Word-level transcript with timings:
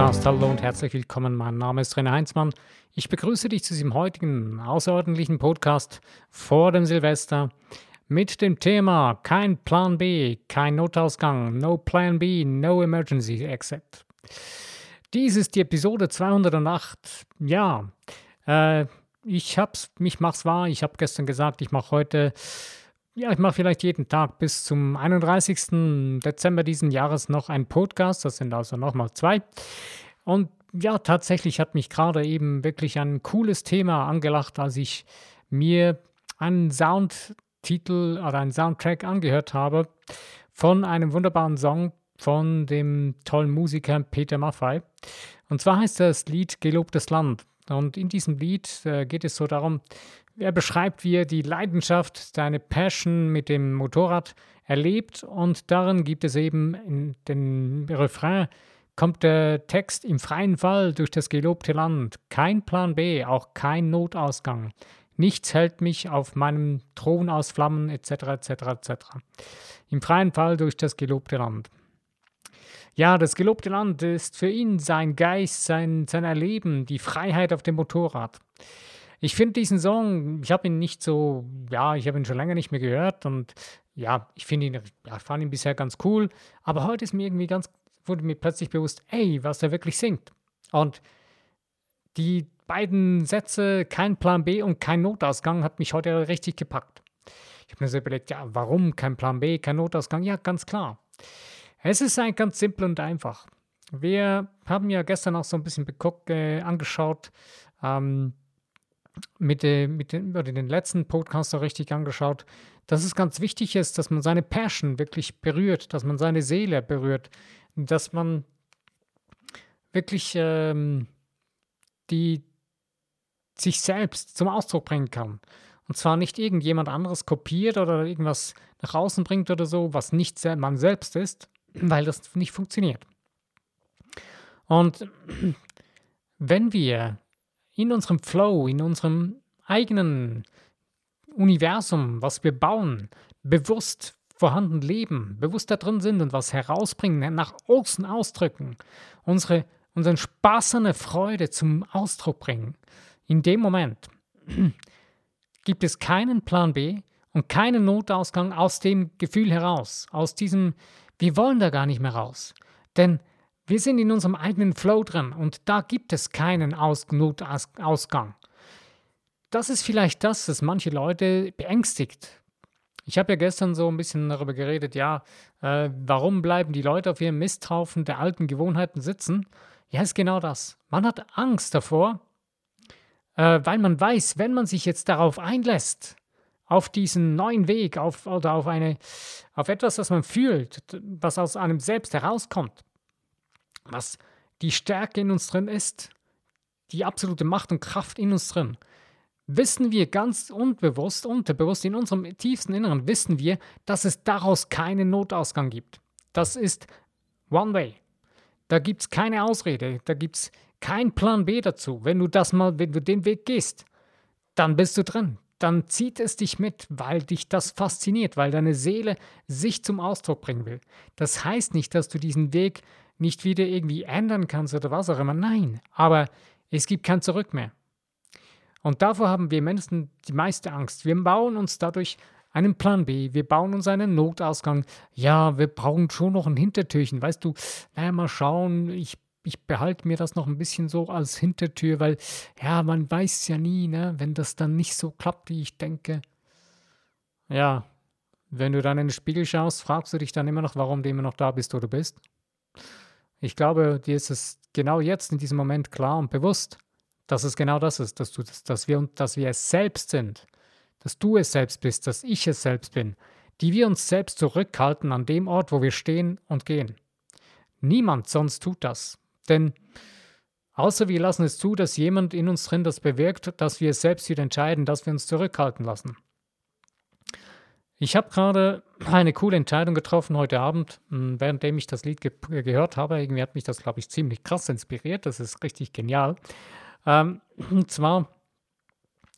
Podcast. 0.00 0.24
Hallo 0.24 0.46
und 0.46 0.62
herzlich 0.62 0.94
willkommen. 0.94 1.36
Mein 1.36 1.58
Name 1.58 1.82
ist 1.82 1.94
René 1.94 2.10
Heinzmann. 2.10 2.54
Ich 2.94 3.10
begrüße 3.10 3.50
dich 3.50 3.64
zu 3.64 3.74
diesem 3.74 3.92
heutigen 3.92 4.58
außerordentlichen 4.58 5.38
Podcast 5.38 6.00
vor 6.30 6.72
dem 6.72 6.86
Silvester 6.86 7.50
mit 8.08 8.40
dem 8.40 8.58
Thema 8.58 9.20
Kein 9.22 9.58
Plan 9.58 9.98
B, 9.98 10.36
kein 10.48 10.76
Notausgang, 10.76 11.58
no 11.58 11.76
Plan 11.76 12.18
B, 12.18 12.46
no 12.46 12.82
Emergency 12.82 13.44
Exit. 13.44 14.06
Dies 15.12 15.36
ist 15.36 15.54
die 15.54 15.60
Episode 15.60 16.08
208. 16.08 17.26
Ja, 17.38 17.90
äh, 18.46 18.86
ich 19.22 19.58
hab's, 19.58 19.90
mich 19.98 20.18
mach's 20.18 20.46
wahr. 20.46 20.66
Ich 20.68 20.82
habe 20.82 20.94
gestern 20.96 21.26
gesagt, 21.26 21.60
ich 21.60 21.72
mache 21.72 21.90
heute 21.90 22.32
ja, 23.14 23.32
ich 23.32 23.38
mache 23.38 23.54
vielleicht 23.54 23.82
jeden 23.82 24.08
Tag 24.08 24.38
bis 24.38 24.64
zum 24.64 24.96
31. 24.96 26.20
Dezember 26.24 26.62
diesen 26.62 26.90
Jahres 26.90 27.28
noch 27.28 27.48
einen 27.48 27.66
Podcast. 27.66 28.24
Das 28.24 28.36
sind 28.36 28.54
also 28.54 28.76
nochmal 28.76 29.12
zwei. 29.12 29.42
Und 30.24 30.48
ja, 30.72 30.98
tatsächlich 30.98 31.58
hat 31.58 31.74
mich 31.74 31.88
gerade 31.90 32.24
eben 32.24 32.62
wirklich 32.62 32.98
ein 32.98 33.22
cooles 33.22 33.64
Thema 33.64 34.06
angelacht, 34.06 34.58
als 34.58 34.76
ich 34.76 35.04
mir 35.48 35.98
einen 36.38 36.70
Soundtitel 36.70 38.18
oder 38.18 38.38
einen 38.38 38.52
Soundtrack 38.52 39.04
angehört 39.04 39.54
habe 39.54 39.88
von 40.52 40.84
einem 40.84 41.12
wunderbaren 41.12 41.56
Song 41.56 41.92
von 42.16 42.66
dem 42.66 43.16
tollen 43.24 43.50
Musiker 43.50 43.98
Peter 44.00 44.38
Maffay. 44.38 44.82
Und 45.48 45.60
zwar 45.60 45.78
heißt 45.78 45.98
das 45.98 46.26
Lied 46.26 46.60
Gelobtes 46.60 47.10
Land. 47.10 47.44
Und 47.68 47.96
in 47.96 48.08
diesem 48.08 48.36
Lied 48.36 48.68
äh, 48.84 49.06
geht 49.06 49.24
es 49.24 49.36
so 49.36 49.46
darum, 49.46 49.80
er 50.38 50.52
beschreibt, 50.52 51.04
wie 51.04 51.16
er 51.16 51.24
die 51.24 51.42
Leidenschaft, 51.42 52.16
seine 52.34 52.58
Passion 52.58 53.28
mit 53.28 53.48
dem 53.48 53.74
Motorrad 53.74 54.34
erlebt 54.64 55.24
und 55.24 55.70
darin 55.70 56.04
gibt 56.04 56.24
es 56.24 56.36
eben 56.36 56.74
in 56.74 57.16
den 57.26 57.86
Refrain 57.90 58.48
kommt 59.00 59.22
der 59.22 59.66
Text 59.66 60.04
im 60.04 60.18
freien 60.18 60.58
Fall 60.58 60.92
durch 60.92 61.10
das 61.10 61.30
gelobte 61.30 61.72
Land. 61.72 62.16
Kein 62.28 62.66
Plan 62.66 62.94
B, 62.94 63.24
auch 63.24 63.54
kein 63.54 63.88
Notausgang. 63.88 64.74
Nichts 65.16 65.54
hält 65.54 65.80
mich 65.80 66.10
auf 66.10 66.36
meinem 66.36 66.80
Thron 66.94 67.30
aus 67.30 67.50
Flammen, 67.50 67.88
etc., 67.88 68.10
etc., 68.10 68.50
etc. 68.50 68.92
Im 69.88 70.02
freien 70.02 70.32
Fall 70.32 70.58
durch 70.58 70.76
das 70.76 70.98
gelobte 70.98 71.38
Land. 71.38 71.70
Ja, 72.94 73.16
das 73.16 73.36
gelobte 73.36 73.70
Land 73.70 74.02
ist 74.02 74.36
für 74.36 74.50
ihn 74.50 74.78
sein 74.78 75.16
Geist, 75.16 75.64
sein, 75.64 76.06
sein 76.06 76.24
Erleben, 76.24 76.84
die 76.84 76.98
Freiheit 76.98 77.54
auf 77.54 77.62
dem 77.62 77.76
Motorrad. 77.76 78.38
Ich 79.20 79.34
finde 79.34 79.52
diesen 79.52 79.78
Song, 79.78 80.42
ich 80.42 80.50
habe 80.50 80.66
ihn 80.66 80.78
nicht 80.78 81.02
so, 81.02 81.44
ja, 81.70 81.94
ich 81.94 82.08
habe 82.08 82.18
ihn 82.18 82.24
schon 82.24 82.38
länger 82.38 82.54
nicht 82.54 82.70
mehr 82.70 82.80
gehört 82.80 83.26
und 83.26 83.52
ja, 83.94 84.28
ich 84.34 84.46
finde 84.46 84.66
ihn, 84.66 84.80
ja, 85.06 85.18
fand 85.18 85.42
ihn 85.42 85.50
bisher 85.50 85.74
ganz 85.74 85.98
cool, 86.04 86.30
aber 86.62 86.84
heute 86.84 87.04
ist 87.04 87.12
mir 87.12 87.26
irgendwie 87.26 87.46
ganz, 87.46 87.70
wurde 88.06 88.24
mir 88.24 88.34
plötzlich 88.34 88.70
bewusst, 88.70 89.02
ey, 89.08 89.44
was 89.44 89.62
er 89.62 89.72
wirklich 89.72 89.98
singt. 89.98 90.32
Und 90.72 91.02
die 92.16 92.46
beiden 92.66 93.26
Sätze, 93.26 93.84
kein 93.84 94.16
Plan 94.16 94.44
B 94.44 94.62
und 94.62 94.80
kein 94.80 95.02
Notausgang, 95.02 95.64
hat 95.64 95.78
mich 95.78 95.92
heute 95.92 96.28
richtig 96.28 96.56
gepackt. 96.56 97.02
Ich 97.66 97.74
habe 97.74 97.84
mir 97.84 97.88
so 97.88 97.98
überlegt, 97.98 98.30
ja, 98.30 98.44
warum 98.46 98.96
kein 98.96 99.16
Plan 99.16 99.38
B, 99.38 99.58
kein 99.58 99.76
Notausgang? 99.76 100.22
Ja, 100.22 100.36
ganz 100.36 100.64
klar. 100.64 100.98
Es 101.82 102.00
ist 102.00 102.18
eigentlich 102.18 102.36
ganz 102.36 102.58
simpel 102.58 102.86
und 102.86 103.00
einfach. 103.00 103.46
Wir 103.92 104.48
haben 104.66 104.88
ja 104.88 105.02
gestern 105.02 105.36
auch 105.36 105.44
so 105.44 105.56
ein 105.56 105.62
bisschen 105.62 105.84
beguckt, 105.84 106.30
äh, 106.30 106.60
angeschaut, 106.60 107.32
ähm, 107.82 108.34
mit, 109.38 109.64
äh, 109.64 109.86
mit 109.86 110.12
den, 110.12 110.30
oder 110.30 110.44
den 110.44 110.68
letzten 110.68 111.06
Podcast 111.06 111.54
auch 111.54 111.60
richtig 111.60 111.92
angeschaut, 111.92 112.44
dass 112.86 113.04
es 113.04 113.14
ganz 113.14 113.40
wichtig 113.40 113.76
ist, 113.76 113.98
dass 113.98 114.10
man 114.10 114.22
seine 114.22 114.42
Passion 114.42 114.98
wirklich 114.98 115.40
berührt, 115.40 115.92
dass 115.94 116.04
man 116.04 116.18
seine 116.18 116.42
Seele 116.42 116.82
berührt, 116.82 117.30
dass 117.76 118.12
man 118.12 118.44
wirklich 119.92 120.32
ähm, 120.36 121.06
die 122.10 122.42
sich 123.56 123.80
selbst 123.80 124.36
zum 124.36 124.48
Ausdruck 124.48 124.84
bringen 124.84 125.10
kann. 125.10 125.40
Und 125.88 125.96
zwar 125.96 126.16
nicht 126.16 126.38
irgendjemand 126.38 126.88
anderes 126.88 127.26
kopiert 127.26 127.76
oder 127.76 128.04
irgendwas 128.04 128.54
nach 128.80 128.94
außen 128.94 129.24
bringt 129.24 129.50
oder 129.50 129.66
so, 129.66 129.92
was 129.92 130.12
nicht 130.12 130.42
man 130.56 130.76
selbst 130.76 131.16
ist, 131.16 131.50
weil 131.74 132.04
das 132.04 132.34
nicht 132.34 132.52
funktioniert. 132.52 133.06
Und 134.66 135.08
wenn 136.38 136.72
wir 136.72 137.18
in 137.80 137.92
unserem 137.92 138.18
Flow, 138.18 138.66
in 138.66 138.80
unserem 138.80 139.36
eigenen 139.66 140.44
Universum, 141.34 142.20
was 142.22 142.42
wir 142.44 142.58
bauen, 142.58 143.08
bewusst 143.42 144.16
vorhanden 144.34 144.80
leben, 144.80 145.36
bewusst 145.38 145.70
da 145.70 145.76
drin 145.76 146.00
sind 146.00 146.22
und 146.22 146.32
was 146.32 146.52
herausbringen, 146.52 147.34
nach 147.34 147.54
außen 147.68 148.04
ausdrücken, 148.06 148.76
unsere, 149.22 149.64
unseren 149.94 150.16
Spaß 150.16 150.74
und 150.74 150.94
Freude 150.94 151.50
zum 151.50 151.84
Ausdruck 151.92 152.40
bringen. 152.40 152.74
In 153.26 153.42
dem 153.42 153.60
Moment 153.60 154.08
gibt 155.64 155.84
es 155.84 155.98
keinen 155.98 156.42
Plan 156.42 156.72
B 156.72 157.02
und 157.32 157.48
keinen 157.48 157.84
Notausgang 157.84 158.52
aus 158.52 158.80
dem 158.80 159.10
Gefühl 159.18 159.52
heraus, 159.52 160.06
aus 160.10 160.34
diesem, 160.34 160.74
wir 161.18 161.36
wollen 161.36 161.60
da 161.60 161.70
gar 161.70 161.86
nicht 161.86 162.00
mehr 162.00 162.14
raus. 162.14 162.54
Denn 162.96 163.20
wir 163.70 163.78
sind 163.78 163.98
in 163.98 164.10
unserem 164.10 164.34
eigenen 164.34 164.74
Flow 164.74 165.04
drin 165.04 165.32
und 165.32 165.68
da 165.68 165.80
gibt 165.80 166.12
es 166.12 166.30
keinen 166.30 166.74
Aus 166.74 167.06
Notausgang. 167.12 168.34
Das 169.50 169.70
ist 169.70 169.82
vielleicht 169.82 170.24
das, 170.24 170.48
was 170.48 170.60
manche 170.60 170.90
Leute 170.90 171.52
beängstigt. 171.56 172.40
Ich 173.04 173.16
habe 173.16 173.32
ja 173.32 173.36
gestern 173.36 173.76
so 173.76 173.88
ein 173.88 173.96
bisschen 173.96 174.28
darüber 174.28 174.54
geredet, 174.54 174.96
ja, 174.96 175.22
äh, 175.62 175.88
warum 176.04 176.42
bleiben 176.42 176.72
die 176.72 176.82
Leute 176.82 177.12
auf 177.12 177.20
ihrem 177.20 177.38
Misthaufen 177.38 178.04
der 178.04 178.18
alten 178.18 178.48
Gewohnheiten 178.48 179.00
sitzen? 179.00 179.46
Ja, 179.88 180.02
ist 180.02 180.14
genau 180.14 180.40
das. 180.40 180.76
Man 180.88 181.06
hat 181.06 181.26
Angst 181.36 181.74
davor, 181.74 182.20
äh, 183.36 183.60
weil 183.62 183.78
man 183.78 184.00
weiß, 184.00 184.36
wenn 184.36 184.52
man 184.52 184.66
sich 184.66 184.84
jetzt 184.84 185.08
darauf 185.08 185.38
einlässt, 185.38 186.16
auf 186.66 186.88
diesen 186.88 187.36
neuen 187.36 187.68
Weg, 187.68 187.98
auf, 187.98 188.26
oder 188.26 188.52
auf, 188.52 188.66
eine, 188.66 188.96
auf 189.54 189.68
etwas, 189.68 189.98
was 189.98 190.10
man 190.10 190.22
fühlt, 190.24 190.82
was 191.02 191.38
aus 191.38 191.56
einem 191.56 191.80
selbst 191.80 192.14
herauskommt, 192.14 192.84
was 193.90 194.18
die 194.62 194.70
Stärke 194.70 195.20
in 195.20 195.30
uns 195.30 195.46
drin 195.48 195.68
ist, 195.68 196.10
die 196.92 197.04
absolute 197.04 197.44
Macht 197.44 197.72
und 197.72 197.80
Kraft 197.80 198.18
in 198.18 198.32
uns 198.32 198.48
drin, 198.48 198.76
wissen 199.46 199.90
wir 199.90 200.06
ganz 200.06 200.50
unbewusst, 200.50 201.26
unterbewusst, 201.26 201.84
in 201.84 201.94
unserem 201.94 202.36
tiefsten 202.36 202.74
Inneren, 202.74 203.08
wissen 203.08 203.38
wir, 203.38 203.58
dass 203.84 204.04
es 204.04 204.22
daraus 204.22 204.68
keinen 204.68 205.10
Notausgang 205.10 205.70
gibt. 205.70 206.00
Das 206.32 206.56
ist 206.56 206.86
One 207.50 207.72
Way. 207.72 207.96
Da 208.68 208.78
gibt 208.78 209.02
es 209.02 209.10
keine 209.10 209.42
Ausrede, 209.42 209.98
da 210.04 210.14
gibt 210.14 210.36
es 210.36 210.52
keinen 210.80 211.12
Plan 211.12 211.44
B 211.44 211.60
dazu. 211.60 212.04
Wenn 212.04 212.18
du 212.18 212.28
das 212.28 212.52
mal, 212.52 212.78
wenn 212.78 212.92
du 212.92 213.00
den 213.02 213.24
Weg 213.24 213.44
gehst, 213.44 213.84
dann 214.54 214.76
bist 214.76 214.96
du 214.96 215.04
drin. 215.04 215.38
Dann 215.58 215.88
zieht 215.88 216.20
es 216.20 216.36
dich 216.36 216.58
mit, 216.58 216.86
weil 216.88 217.22
dich 217.22 217.48
das 217.48 217.72
fasziniert, 217.72 218.36
weil 218.36 218.50
deine 218.50 218.74
Seele 218.74 219.16
sich 219.46 219.84
zum 219.84 220.00
Ausdruck 220.00 220.40
bringen 220.40 220.64
will. 220.64 220.80
Das 221.16 221.44
heißt 221.44 221.74
nicht, 221.74 221.94
dass 221.94 222.08
du 222.08 222.18
diesen 222.18 222.54
Weg 222.54 222.80
nicht 223.20 223.44
wieder 223.44 223.64
irgendwie 223.64 224.04
ändern 224.04 224.48
kannst 224.48 224.74
oder 224.74 224.90
was 224.90 225.10
auch 225.10 225.18
immer. 225.18 225.34
Nein, 225.34 225.80
aber 225.92 226.26
es 226.70 226.86
gibt 226.86 227.04
kein 227.04 227.22
Zurück 227.22 227.54
mehr. 227.54 227.72
Und 228.82 229.02
davor 229.02 229.28
haben 229.28 229.50
wir 229.50 229.60
Menschen 229.60 230.10
die 230.26 230.32
meiste 230.32 230.72
Angst. 230.72 231.04
Wir 231.04 231.22
bauen 231.22 231.56
uns 231.56 231.78
dadurch 231.78 232.16
einen 232.52 232.74
Plan 232.74 233.04
B, 233.04 233.32
wir 233.32 233.46
bauen 233.46 233.74
uns 233.74 233.86
einen 233.86 234.14
Notausgang. 234.14 234.84
Ja, 235.14 235.58
wir 235.58 235.68
brauchen 235.68 236.10
schon 236.10 236.32
noch 236.32 236.46
ein 236.46 236.56
Hintertürchen. 236.56 237.22
Weißt 237.22 237.44
du, 237.44 237.54
naja, 237.94 238.10
mal 238.12 238.28
schauen, 238.28 238.90
ich, 238.90 239.18
ich 239.44 239.66
behalte 239.66 240.08
mir 240.08 240.16
das 240.16 240.34
noch 240.34 240.46
ein 240.46 240.58
bisschen 240.58 240.88
so 240.88 241.08
als 241.08 241.36
Hintertür, 241.36 242.00
weil 242.00 242.16
ja, 242.60 242.82
man 242.82 243.10
weiß 243.10 243.48
ja 243.48 243.58
nie, 243.58 243.86
ne, 243.86 244.14
wenn 244.18 244.34
das 244.34 244.56
dann 244.56 244.76
nicht 244.76 244.94
so 244.96 245.10
klappt, 245.10 245.50
wie 245.50 245.62
ich 245.62 245.76
denke. 245.76 246.22
Ja, 247.48 247.84
wenn 248.50 248.72
du 248.72 248.82
dann 248.82 248.98
in 248.98 249.06
den 249.08 249.12
Spiegel 249.12 249.46
schaust, 249.46 249.82
fragst 249.82 250.12
du 250.12 250.18
dich 250.18 250.32
dann 250.32 250.48
immer 250.48 250.62
noch, 250.62 250.74
warum 250.74 251.02
du 251.02 251.08
immer 251.08 251.22
noch 251.22 251.34
da 251.34 251.52
bist, 251.52 251.72
wo 251.74 251.78
du 251.78 251.88
bist. 251.88 252.18
Ich 253.40 253.56
glaube, 253.56 254.00
dir 254.04 254.16
ist 254.16 254.30
es 254.30 254.60
genau 254.72 255.00
jetzt 255.00 255.32
in 255.32 255.38
diesem 255.38 255.56
Moment 255.56 255.90
klar 255.90 256.18
und 256.18 256.30
bewusst, 256.30 256.78
dass 257.26 257.44
es 257.44 257.56
genau 257.56 257.78
das 257.78 258.00
ist, 258.00 258.20
dass, 258.20 258.32
du, 258.32 258.42
dass, 258.42 258.88
wir, 258.88 259.08
dass 259.14 259.36
wir 259.36 259.48
es 259.48 259.70
selbst 259.70 260.10
sind, 260.10 260.46
dass 261.00 261.18
du 261.18 261.36
es 261.36 261.52
selbst 261.52 261.80
bist, 261.80 262.06
dass 262.06 262.22
ich 262.22 262.46
es 262.46 262.62
selbst 262.62 262.92
bin, 262.92 263.16
die 263.60 263.72
wir 263.72 263.86
uns 263.86 264.08
selbst 264.08 264.38
zurückhalten 264.38 265.12
an 265.12 265.26
dem 265.26 265.48
Ort, 265.48 265.72
wo 265.72 265.80
wir 265.80 265.90
stehen 265.90 266.40
und 266.48 266.66
gehen. 266.66 266.96
Niemand 267.80 268.28
sonst 268.28 268.62
tut 268.62 268.84
das. 268.84 269.18
Denn 269.48 269.72
außer 270.74 271.08
wir 271.08 271.20
lassen 271.20 271.44
es 271.44 271.56
zu, 271.56 271.74
dass 271.74 271.96
jemand 271.96 272.34
in 272.34 272.48
uns 272.48 272.64
drin 272.64 272.84
das 272.84 273.00
bewirkt, 273.00 273.54
dass 273.60 273.80
wir 273.80 273.90
es 273.90 274.00
selbst 274.00 274.28
wieder 274.28 274.42
entscheiden, 274.42 274.84
dass 274.84 275.06
wir 275.06 275.12
uns 275.12 275.26
zurückhalten 275.26 275.84
lassen. 275.84 276.16
Ich 278.02 278.16
habe 278.16 278.30
gerade 278.30 278.82
eine 279.04 279.34
coole 279.34 279.58
Entscheidung 279.58 279.94
getroffen 279.94 280.34
heute 280.34 280.58
Abend, 280.58 281.02
hm, 281.10 281.38
währenddem 281.38 281.76
ich 281.76 281.86
das 281.86 282.06
Lied 282.06 282.22
ge 282.22 282.32
gehört 282.48 282.96
habe. 282.96 283.20
Irgendwie 283.20 283.42
hat 283.42 283.54
mich 283.54 283.64
das, 283.64 283.82
glaube 283.82 284.00
ich, 284.00 284.08
ziemlich 284.08 284.42
krass 284.42 284.70
inspiriert. 284.70 285.26
Das 285.26 285.38
ist 285.38 285.62
richtig 285.62 285.92
genial. 285.92 286.36
Ähm, 287.04 287.42
und 287.70 287.90
zwar, 287.90 288.28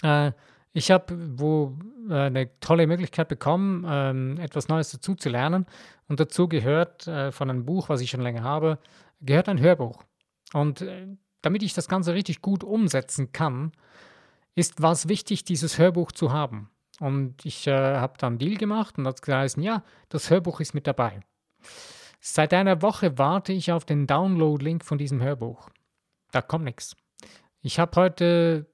äh, 0.04 0.30
ich 0.72 0.92
habe 0.92 1.12
wo 1.36 1.76
äh, 2.08 2.14
eine 2.14 2.60
tolle 2.60 2.86
Möglichkeit 2.86 3.26
bekommen, 3.26 3.84
ähm, 3.88 4.38
etwas 4.38 4.68
Neues 4.68 4.92
dazu 4.92 5.16
zu 5.16 5.28
lernen. 5.28 5.66
Und 6.06 6.20
dazu 6.20 6.46
gehört 6.46 7.08
äh, 7.08 7.32
von 7.32 7.50
einem 7.50 7.64
Buch, 7.64 7.88
was 7.88 8.00
ich 8.00 8.10
schon 8.10 8.22
länger 8.22 8.44
habe, 8.44 8.78
gehört 9.20 9.48
ein 9.48 9.60
Hörbuch. 9.60 10.04
Und 10.52 10.82
äh, 10.82 11.08
damit 11.40 11.64
ich 11.64 11.74
das 11.74 11.88
Ganze 11.88 12.14
richtig 12.14 12.42
gut 12.42 12.62
umsetzen 12.62 13.32
kann, 13.32 13.72
ist 14.54 14.80
was 14.80 15.08
wichtig, 15.08 15.42
dieses 15.42 15.78
Hörbuch 15.78 16.12
zu 16.12 16.32
haben. 16.32 16.70
Und 17.02 17.44
ich 17.44 17.66
äh, 17.66 17.72
habe 17.72 18.14
dann 18.16 18.34
einen 18.34 18.38
Deal 18.38 18.54
gemacht 18.54 18.96
und 18.96 19.08
hat 19.08 19.20
gesagt, 19.20 19.56
ja, 19.56 19.82
das 20.08 20.30
Hörbuch 20.30 20.60
ist 20.60 20.72
mit 20.72 20.86
dabei. 20.86 21.18
Seit 22.20 22.54
einer 22.54 22.80
Woche 22.80 23.18
warte 23.18 23.52
ich 23.52 23.72
auf 23.72 23.84
den 23.84 24.06
Download-Link 24.06 24.84
von 24.84 24.98
diesem 24.98 25.20
Hörbuch. 25.20 25.68
Da 26.30 26.42
kommt 26.42 26.64
nichts. 26.64 26.94
Ich 27.60 27.80
habe 27.80 28.00
heute 28.00 28.66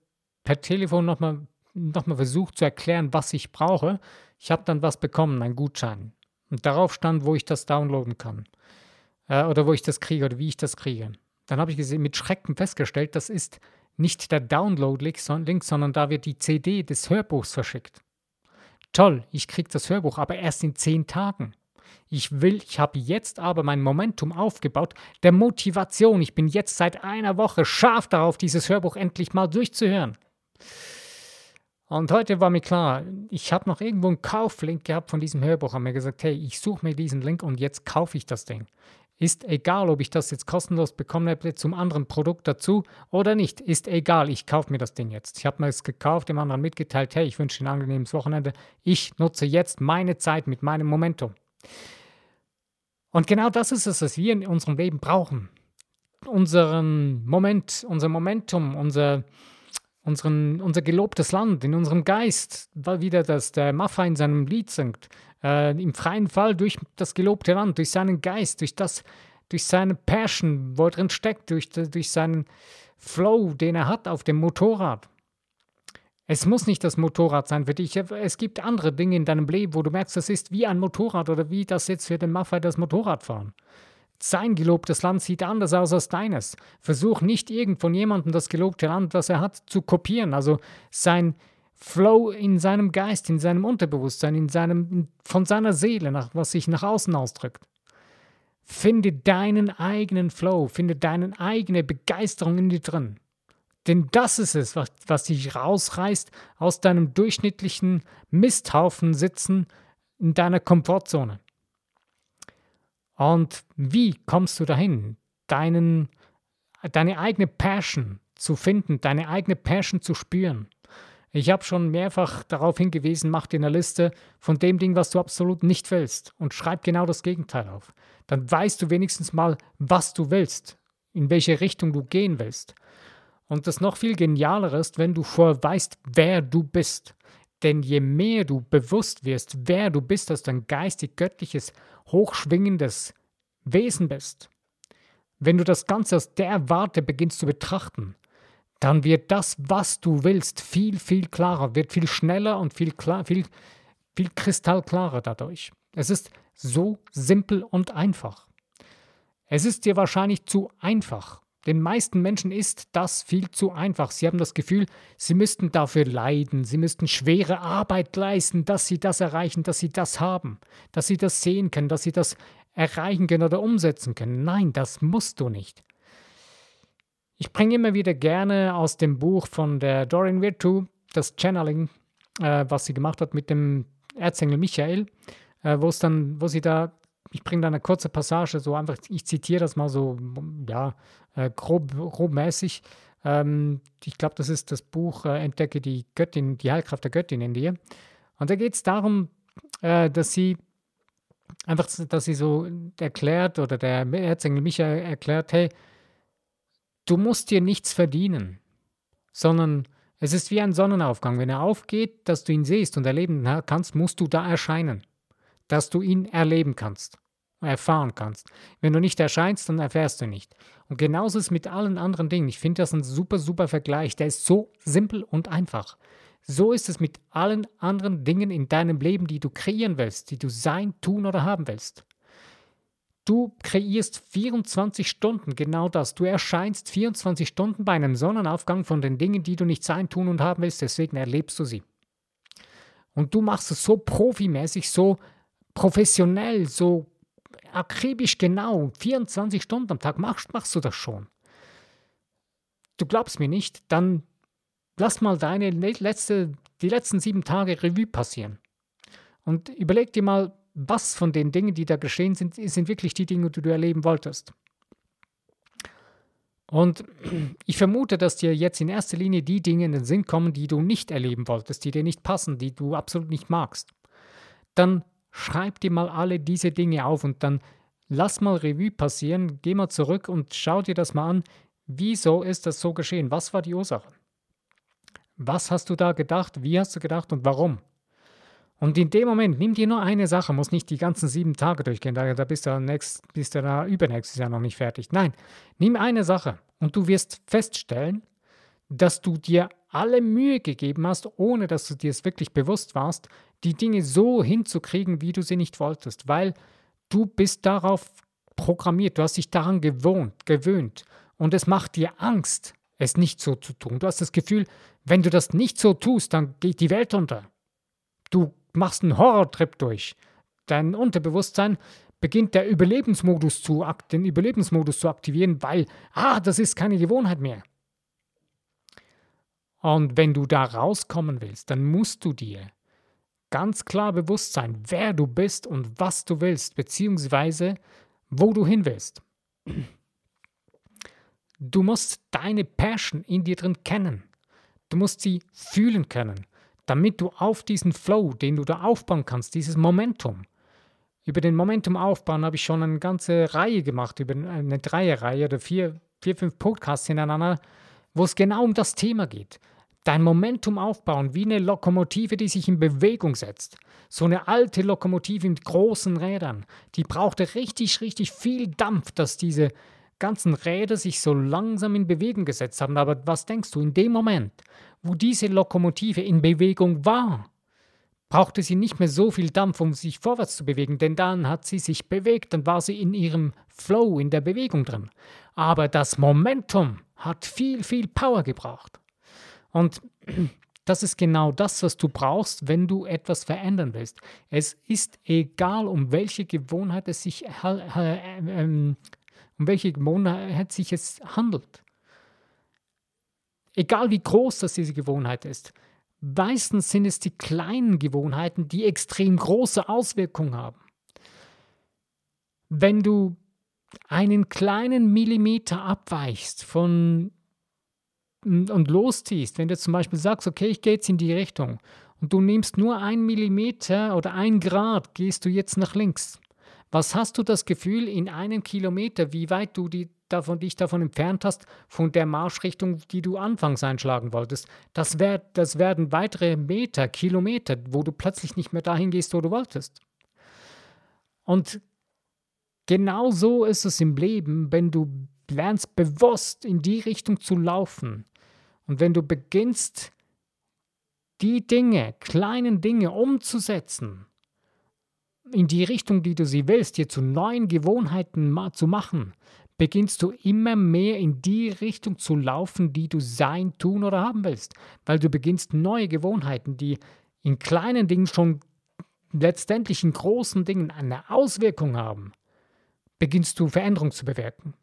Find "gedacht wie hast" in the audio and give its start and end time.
286.12-286.94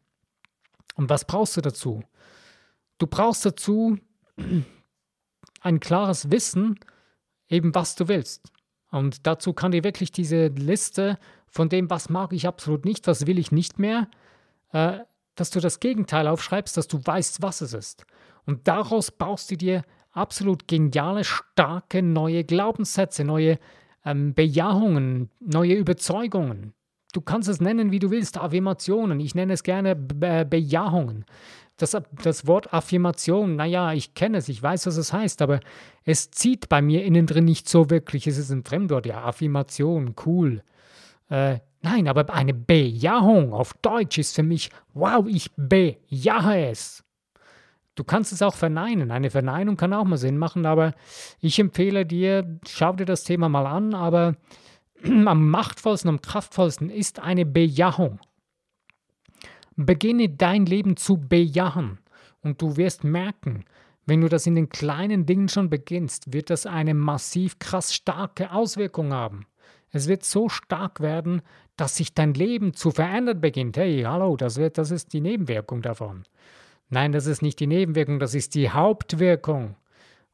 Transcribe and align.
Und 0.94 1.10
was 1.10 1.24
brauchst 1.24 1.56
du 1.56 1.60
dazu? 1.60 2.02
Du 2.98 3.06
brauchst 3.06 3.44
dazu 3.44 3.98
ein 5.60 5.80
klares 5.80 6.30
Wissen, 6.30 6.78
eben 7.48 7.74
was 7.74 7.94
du 7.94 8.08
willst. 8.08 8.50
Und 8.90 9.26
dazu 9.26 9.52
kann 9.52 9.72
dir 9.72 9.84
wirklich 9.84 10.12
diese 10.12 10.46
Liste 10.48 11.18
von 11.48 11.68
dem, 11.68 11.90
was 11.90 12.08
mag 12.08 12.32
ich 12.32 12.46
absolut 12.46 12.84
nicht, 12.84 13.06
was 13.06 13.26
will 13.26 13.38
ich 13.38 13.52
nicht 13.52 13.78
mehr, 13.78 14.08
äh, 14.72 15.00
dass 15.34 15.50
du 15.50 15.60
das 15.60 15.80
Gegenteil 15.80 16.28
aufschreibst, 16.28 16.76
dass 16.76 16.88
du 16.88 17.04
weißt, 17.04 17.42
was 17.42 17.60
es 17.60 17.72
ist. 17.72 18.06
Und 18.46 18.68
daraus 18.68 19.10
baust 19.10 19.50
du 19.50 19.56
dir 19.56 19.82
absolut 20.12 20.66
geniale, 20.66 21.24
starke 21.24 22.02
neue 22.02 22.44
Glaubenssätze, 22.44 23.24
neue 23.24 23.58
ähm, 24.04 24.34
Bejahungen, 24.34 25.30
neue 25.40 25.74
Überzeugungen, 25.74 26.72
du 27.16 27.22
kannst 27.22 27.48
es 27.48 27.60
nennen, 27.60 27.90
wie 27.90 27.98
du 27.98 28.10
willst, 28.10 28.36
Affirmationen. 28.36 29.20
Ich 29.20 29.34
nenne 29.34 29.54
es 29.54 29.62
gerne 29.62 29.96
Be 29.96 30.44
Bejahungen. 30.44 31.24
Das, 31.78 31.96
das 32.22 32.46
Wort 32.46 32.72
Affirmation, 32.72 33.56
naja, 33.56 33.92
ich 33.92 34.14
kenne 34.14 34.38
es, 34.38 34.48
ich 34.48 34.62
weiß, 34.62 34.86
was 34.86 34.96
es 34.96 35.12
heißt, 35.12 35.42
aber 35.42 35.60
es 36.04 36.30
zieht 36.30 36.68
bei 36.68 36.80
mir 36.80 37.04
innen 37.04 37.26
drin 37.26 37.44
nicht 37.44 37.68
so 37.68 37.90
wirklich. 37.90 38.26
Es 38.26 38.38
ist 38.38 38.50
ein 38.50 38.64
Fremdwort, 38.64 39.06
ja, 39.06 39.24
Affirmation, 39.24 40.14
cool. 40.24 40.62
Äh, 41.28 41.58
nein, 41.82 42.08
aber 42.08 42.32
eine 42.32 42.54
Bejahung 42.54 43.52
auf 43.52 43.74
Deutsch 43.82 44.18
ist 44.18 44.34
für 44.34 44.42
mich, 44.42 44.70
wow, 44.94 45.26
ich 45.26 45.50
bejahe 45.56 46.70
es. 46.70 47.04
Du 47.94 48.04
kannst 48.04 48.32
es 48.32 48.42
auch 48.42 48.54
verneinen. 48.54 49.10
Eine 49.10 49.30
Verneinung 49.30 49.76
kann 49.76 49.92
auch 49.92 50.04
mal 50.04 50.18
Sinn 50.18 50.38
machen, 50.38 50.66
aber 50.66 50.94
ich 51.40 51.58
empfehle 51.58 52.04
dir, 52.06 52.58
schau 52.66 52.92
dir 52.92 53.06
das 53.06 53.24
Thema 53.24 53.48
mal 53.48 53.66
an, 53.66 53.94
aber 53.94 54.36
am 55.26 55.48
machtvollsten, 55.50 56.08
am 56.08 56.20
kraftvollsten 56.20 56.90
ist 56.90 57.20
eine 57.20 57.46
Bejahung. 57.46 58.20
Beginne 59.76 60.30
dein 60.30 60.64
Leben 60.66 60.96
zu 60.96 61.18
bejahen 61.18 61.98
und 62.42 62.62
du 62.62 62.76
wirst 62.76 63.04
merken, 63.04 63.64
wenn 64.06 64.20
du 64.20 64.28
das 64.28 64.46
in 64.46 64.54
den 64.54 64.68
kleinen 64.68 65.26
Dingen 65.26 65.48
schon 65.48 65.68
beginnst, 65.68 66.32
wird 66.32 66.48
das 66.48 66.64
eine 66.64 66.94
massiv 66.94 67.58
krass 67.58 67.92
starke 67.92 68.52
Auswirkung 68.52 69.12
haben. 69.12 69.46
Es 69.90 70.08
wird 70.08 70.24
so 70.24 70.48
stark 70.48 71.00
werden, 71.00 71.42
dass 71.76 71.96
sich 71.96 72.14
dein 72.14 72.34
Leben 72.34 72.72
zu 72.72 72.90
verändern 72.90 73.40
beginnt. 73.40 73.76
Hey, 73.76 74.02
hallo, 74.02 74.36
das, 74.36 74.56
wird, 74.56 74.78
das 74.78 74.90
ist 74.90 75.12
die 75.12 75.20
Nebenwirkung 75.20 75.82
davon. 75.82 76.22
Nein, 76.88 77.12
das 77.12 77.26
ist 77.26 77.42
nicht 77.42 77.58
die 77.58 77.66
Nebenwirkung, 77.66 78.18
das 78.20 78.34
ist 78.34 78.54
die 78.54 78.70
Hauptwirkung. 78.70 79.74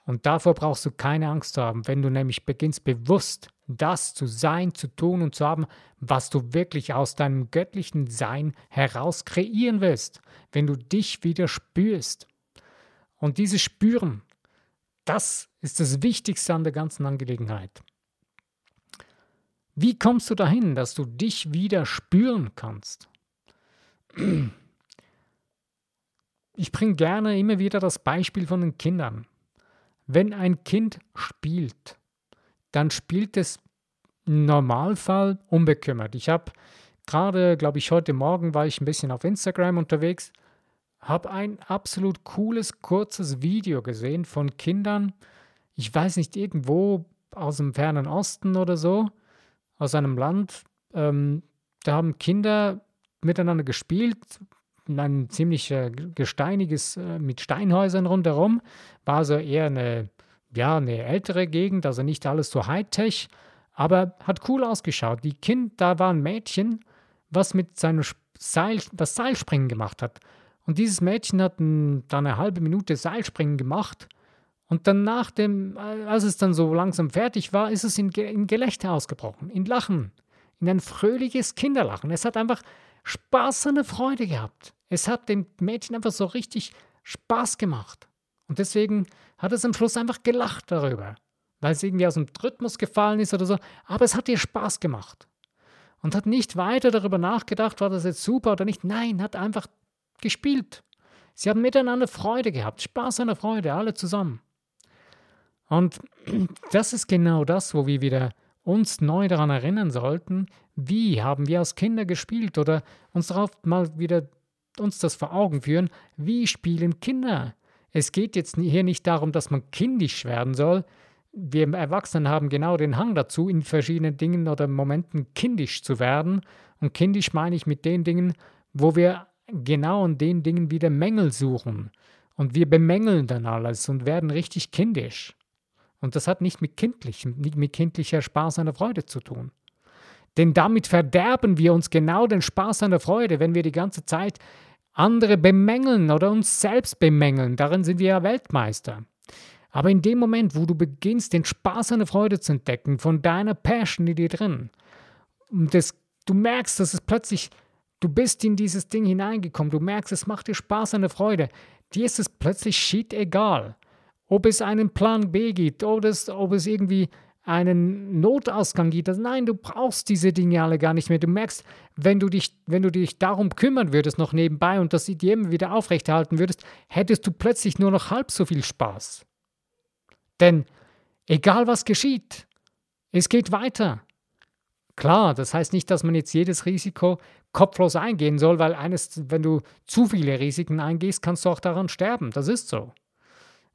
Und 0.05 0.27
davor 0.27 0.55
brauchst 0.55 0.85
du 0.85 0.91
keine 0.91 1.29
Angst 1.29 1.55
zu 1.55 1.63
haben, 1.63 1.87
wenn 1.87 2.03
du 2.03 2.11
nämlich 2.11 2.45
beginnst 2.45 2.85
bewusst 2.85 3.49
das 3.69 4.15
zu 4.15 4.27
sein, 4.27 4.75
zu 4.75 4.89
tun 4.89 5.23
und 5.23 5.35
zu 5.35 5.47
haben, 5.47 5.67
was 6.01 6.31
du 6.31 6.53
wirklich 6.53 6.93
aus 6.93 7.15
deinem 7.15 7.51
göttlichen 7.51 8.09
Sein 8.09 8.55
heraus 8.69 9.25
kreieren 9.25 9.81
willst, 9.81 10.21
wenn 10.51 10.67
du 10.67 10.77
dich 10.77 11.23
wieder 11.23 11.49
spürst. 11.49 12.27
Und 13.17 13.39
dieses 13.39 13.63
Spüren, 13.63 14.23
das 15.05 15.49
ist 15.61 15.81
das 15.81 16.03
Wichtigste 16.03 16.55
an 16.55 16.65
der 16.65 16.73
ganzen 16.73 17.07
Angelegenheit. 17.07 17.83
Wie 19.75 19.99
kommst 19.99 20.29
du 20.29 20.35
dahin, 20.35 20.75
dass 20.75 20.95
du 20.95 21.05
dich 21.05 21.53
wieder 21.53 21.87
spüren 21.87 22.51
kannst? 22.57 23.09
ich 26.55 26.73
bringe 26.73 26.95
gerne 26.95 27.39
immer 27.39 27.59
wieder 27.59 27.81
das 27.81 27.99
Beispiel 27.99 28.47
von 28.47 28.61
den 28.61 28.77
Kindern. 28.77 29.27
Wenn 30.07 30.33
ein 30.33 30.65
Kind 30.65 30.99
spielt, 31.15 31.99
dann 32.73 32.91
spielt 32.91 33.37
es 33.37 33.59
im 34.27 34.45
Normalfall 34.45 35.39
unbekümmert. 35.49 36.15
Ich 36.15 36.29
habe 36.29 36.53
gerade, 37.07 37.57
glaube 37.57 37.79
ich, 37.79 37.91
heute 37.91 38.13
Morgen 38.13 38.55
war 38.55 38.67
ich 38.67 38.81
ein 38.81 38.85
bisschen 38.85 39.11
auf 39.11 39.25
Instagram 39.25 39.79
unterwegs, 39.79 40.33
habe 41.01 41.31
ein 41.31 41.59
absolut 41.61 42.25
cooles, 42.25 42.81
kurzes 42.81 43.43
Video 43.43 43.83
gesehen 43.83 44.25
von 44.25 44.57
Kindern, 44.57 45.13
ich 45.75 45.93
weiß 45.93 46.17
nicht, 46.17 46.37
irgendwo 46.37 47.07
aus 47.35 47.57
dem 47.57 47.75
fernen 47.75 48.07
Osten 48.07 48.57
oder 48.57 48.77
so, 48.77 49.09
aus 49.79 49.95
einem 49.95 50.17
Land. 50.17 50.63
Ähm, 50.95 51.43
da 51.83 51.95
haben 51.95 52.19
Kinder 52.19 52.85
miteinander 53.23 53.65
gespielt, 53.65 54.19
ein 54.89 55.29
ziemlich 55.29 55.71
äh, 55.71 55.91
gesteiniges, 55.91 56.97
äh, 56.97 57.19
mit 57.19 57.41
Steinhäusern 57.41 58.07
rundherum. 58.07 58.61
War 59.05 59.17
also 59.17 59.37
eher 59.37 59.67
eine, 59.67 60.09
ja, 60.55 60.77
eine 60.77 61.05
ältere 61.05 61.47
Gegend, 61.47 61.87
also 61.87 62.03
nicht 62.03 62.27
alles 62.27 62.51
so 62.51 62.67
Hightech, 62.67 63.29
aber 63.73 64.15
hat 64.25 64.49
cool 64.49 64.65
ausgeschaut. 64.65 65.25
Die 65.25 65.35
Kind, 65.35 65.81
da 65.81 65.99
war 65.99 66.13
ein 66.13 66.23
Mädchen, 66.23 66.81
was 67.31 67.55
mit 67.55 67.79
seinem 67.79 68.03
Seil, 68.39 68.81
das 68.93 69.15
Seilspringen 69.15 69.69
gemacht 69.69 70.03
hat. 70.03 70.21
Und 70.67 70.79
dieses 70.79 71.01
Mädchen 71.01 71.43
hat 71.43 71.61
ein, 71.61 72.07
dann 72.09 72.27
eine 72.27 72.37
halbe 72.37 72.61
Minute 72.61 72.97
Seilspringen 72.97 73.57
gemacht. 73.57 74.09
Und 74.69 74.87
dann 74.87 75.05
nach 75.05 75.31
dem, 75.31 75.77
als 75.77 76.25
es 76.25 76.39
dann 76.39 76.55
so 76.55 76.73
langsam 76.73 77.11
fertig 77.11 77.53
war, 77.53 77.71
ist 77.71 77.85
es 77.85 77.99
in, 77.99 78.11
in 78.11 78.47
Gelächter 78.47 78.93
ausgebrochen, 78.93 79.51
in 79.51 79.65
Lachen, 79.65 80.13
in 80.61 80.69
ein 80.69 80.81
fröhliches 80.81 81.55
Kinderlachen. 81.55 82.11
Es 82.11 82.25
hat 82.25 82.37
einfach 82.37 82.63
Spaß 83.05 83.67
und 83.67 83.85
Freude 83.85 84.27
gehabt. 84.27 84.75
Es 84.89 85.09
hat 85.09 85.29
dem 85.29 85.47
Mädchen 85.61 85.97
einfach 85.97 86.13
so 86.13 86.27
richtig 86.27 86.73
Spaß 87.03 87.59
gemacht. 87.59 88.09
Und 88.49 88.59
deswegen 88.59 89.07
hat 89.39 89.53
es 89.53 89.65
am 89.65 89.75
Schluss 89.75 89.97
einfach 89.97 90.23
gelacht 90.23 90.71
darüber, 90.71 91.15
weil 91.61 91.73
es 91.73 91.83
irgendwie 91.83 92.07
aus 92.07 92.15
dem 92.15 92.27
Rhythmus 92.43 92.79
gefallen 92.79 93.21
ist 93.21 93.35
oder 93.35 93.47
so. 93.47 93.59
Aber 93.87 94.05
es 94.05 94.15
hat 94.15 94.29
ihr 94.29 94.39
Spaß 94.39 94.81
gemacht. 94.81 95.27
Und 96.03 96.15
hat 96.15 96.27
nicht 96.27 96.57
weiter 96.57 96.91
darüber 96.91 97.19
nachgedacht, 97.19 97.81
war 97.81 97.89
das 97.89 98.05
jetzt 98.05 98.23
super 98.23 98.53
oder 98.53 98.65
nicht. 98.65 98.85
Nein, 98.85 99.23
hat 99.23 99.37
einfach 99.37 99.67
gespielt. 100.21 100.83
Sie 101.35 101.49
haben 101.49 101.63
miteinander 101.63 102.09
Freude 102.09 102.53
gehabt, 102.53 102.83
Spaß 102.83 103.17
der 103.17 103.37
Freude, 103.37 103.73
alle 103.73 103.95
zusammen. 103.95 104.41
Und 105.69 106.01
das 106.73 106.93
ist 106.93 107.07
genau 107.07 107.45
das, 107.45 107.75
wo 107.75 107.87
wir 107.87 108.01
wieder 108.01 108.31
uns 108.65 109.01
neu 109.01 109.29
daran 109.29 109.51
erinnern 109.51 109.91
sollten, 109.91 110.47
wie 110.77 111.23
haben 111.23 111.47
wir 111.49 111.59
als 111.59 111.75
Kinder 111.75 112.05
gespielt 112.05 112.59
oder 112.59 112.83
uns 113.13 113.29
darauf 113.29 113.51
mal 113.65 113.99
wieder 113.99 114.29
uns 114.79 114.99
das 114.99 115.15
vor 115.15 115.35
Augen 115.35 115.63
führen, 115.63 115.91
wie 116.17 116.47
spielen 116.47 117.01
Kinder. 117.01 117.55
Es 117.93 118.13
geht 118.13 118.37
jetzt 118.37 118.57
hier 118.57 118.83
nicht 118.83 119.07
darum, 119.07 119.33
dass 119.33 119.51
man 119.51 119.71
kindisch 119.71 120.25
werden 120.25 120.55
soll. 120.55 120.85
Wir 121.33 121.71
Erwachsenen 121.73 122.29
haben 122.29 122.49
genau 122.49 122.77
den 122.77 122.97
Hang 122.97 123.15
dazu, 123.15 123.49
in 123.49 123.63
verschiedenen 123.63 124.17
Dingen 124.17 124.49
oder 124.49 124.67
Momenten 124.67 125.33
kindisch 125.35 125.83
zu 125.83 125.99
werden. 125.99 126.41
Und 126.81 126.95
kindisch 126.95 127.33
meine 127.33 127.57
ich 127.57 127.67
mit 127.67 127.85
den 127.85 128.05
Dingen, 128.05 128.35
wo 128.73 128.97
wir 128.97 129.27
genau 129.47 130.05
an 130.05 130.19
den 130.19 130.43
Dingen 130.43 130.71
wieder 130.71 130.91
Mängel 130.91 131.33
suchen. 131.33 131.91
Und 132.35 132.55
wir 132.55 132.69
bemängeln 132.69 133.27
dann 133.27 133.47
alles 133.47 133.89
und 133.89 134.07
werden 134.07 134.31
richtig 134.31 134.71
kindisch. 134.71 135.37
Und 136.01 136.17
das 136.17 136.27
hat 136.27 136.41
nicht 136.41 136.61
mit, 136.61 136.77
kindlich, 136.77 137.25
nicht 137.25 137.57
mit 137.57 137.73
kindlicher 137.73 138.23
Spaß 138.23 138.57
der 138.57 138.75
Freude 138.75 139.05
zu 139.05 139.21
tun. 139.21 139.53
Denn 140.37 140.55
damit 140.55 140.87
verderben 140.87 141.59
wir 141.59 141.75
uns 141.75 141.91
genau 141.91 142.27
den 142.27 142.43
Spaß 142.43 142.83
an 142.83 142.91
der 142.91 143.01
Freude, 143.01 143.39
wenn 143.39 143.55
wir 143.55 143.63
die 143.63 143.73
ganze 143.73 144.05
Zeit 144.07 144.39
andere 144.93 145.37
bemängeln 145.37 146.11
oder 146.11 146.31
uns 146.31 146.61
selbst 146.61 146.99
bemängeln. 146.99 147.57
Darin 147.57 147.85
sind 147.85 147.99
wir 147.99 148.09
ja 148.09 148.23
Weltmeister. 148.23 149.05
Aber 149.71 149.91
in 149.91 150.03
dem 150.03 150.19
Moment, 150.19 150.55
wo 150.55 150.67
du 150.67 150.75
beginnst, 150.75 151.33
den 151.33 151.45
Spaß 151.45 151.93
an 151.93 152.01
der 152.01 152.07
Freude 152.07 152.41
zu 152.41 152.53
entdecken, 152.53 152.99
von 152.99 153.23
deiner 153.23 153.55
Passion 153.55 154.07
in 154.07 154.17
dir 154.17 154.29
drin, 154.29 154.71
und 155.49 155.75
das, 155.75 155.95
du 156.27 156.35
merkst, 156.35 156.81
dass 156.81 156.95
es 156.95 157.01
plötzlich, 157.01 157.51
du 158.01 158.09
bist 158.09 158.45
in 158.45 158.57
dieses 158.57 158.89
Ding 158.89 159.05
hineingekommen, 159.05 159.71
du 159.71 159.81
merkst, 159.81 160.13
es 160.13 160.27
macht 160.27 160.49
dir 160.49 160.55
Spaß 160.55 160.95
an 160.95 161.03
der 161.03 161.11
Freude, 161.11 161.49
dir 161.95 162.07
ist 162.07 162.19
es 162.19 162.29
plötzlich 162.29 162.77
shit 162.77 163.13
egal 163.13 163.77
ob 164.33 164.47
es 164.47 164.63
einen 164.63 164.89
Plan 164.89 165.31
B 165.31 165.53
gibt, 165.53 165.85
oder 165.85 166.09
es, 166.09 166.31
ob 166.31 166.55
es 166.55 166.67
irgendwie 166.67 167.11
einen 167.45 168.21
Notausgang 168.21 168.91
gibt. 168.91 169.09
Also 169.09 169.21
nein, 169.21 169.47
du 169.47 169.55
brauchst 169.55 170.09
diese 170.09 170.33
Dinge 170.33 170.63
alle 170.63 170.79
gar 170.79 170.95
nicht 170.95 171.09
mehr. 171.09 171.19
Du 171.19 171.27
merkst, 171.27 171.65
wenn 171.97 172.21
du 172.21 172.29
dich, 172.29 172.57
wenn 172.67 172.83
du 172.83 172.91
dich 172.91 173.19
darum 173.19 173.51
kümmern 173.51 173.93
würdest 173.93 174.19
noch 174.19 174.33
nebenbei 174.33 174.81
und 174.81 174.93
das 174.93 175.07
dir 175.07 175.33
immer 175.33 175.51
wieder 175.51 175.73
aufrechterhalten 175.73 176.39
würdest, 176.39 176.65
hättest 176.89 177.27
du 177.27 177.33
plötzlich 177.33 177.79
nur 177.79 177.91
noch 177.91 178.11
halb 178.11 178.31
so 178.31 178.45
viel 178.45 178.63
Spaß. 178.63 179.27
Denn 180.41 180.65
egal 181.27 181.67
was 181.67 181.85
geschieht, 181.85 182.47
es 183.11 183.29
geht 183.29 183.51
weiter. 183.51 184.03
Klar, 184.95 185.35
das 185.35 185.53
heißt 185.53 185.73
nicht, 185.73 185.91
dass 185.91 186.05
man 186.05 186.15
jetzt 186.15 186.33
jedes 186.33 186.67
Risiko 186.67 187.19
kopflos 187.53 187.97
eingehen 187.97 188.39
soll, 188.39 188.59
weil 188.59 188.75
eines, 188.75 189.23
wenn 189.31 189.43
du 189.43 189.61
zu 189.87 190.07
viele 190.07 190.39
Risiken 190.39 190.81
eingehst, 190.81 191.23
kannst 191.23 191.45
du 191.45 191.51
auch 191.51 191.61
daran 191.61 191.89
sterben. 191.89 192.31
Das 192.31 192.49
ist 192.49 192.69
so. 192.69 192.93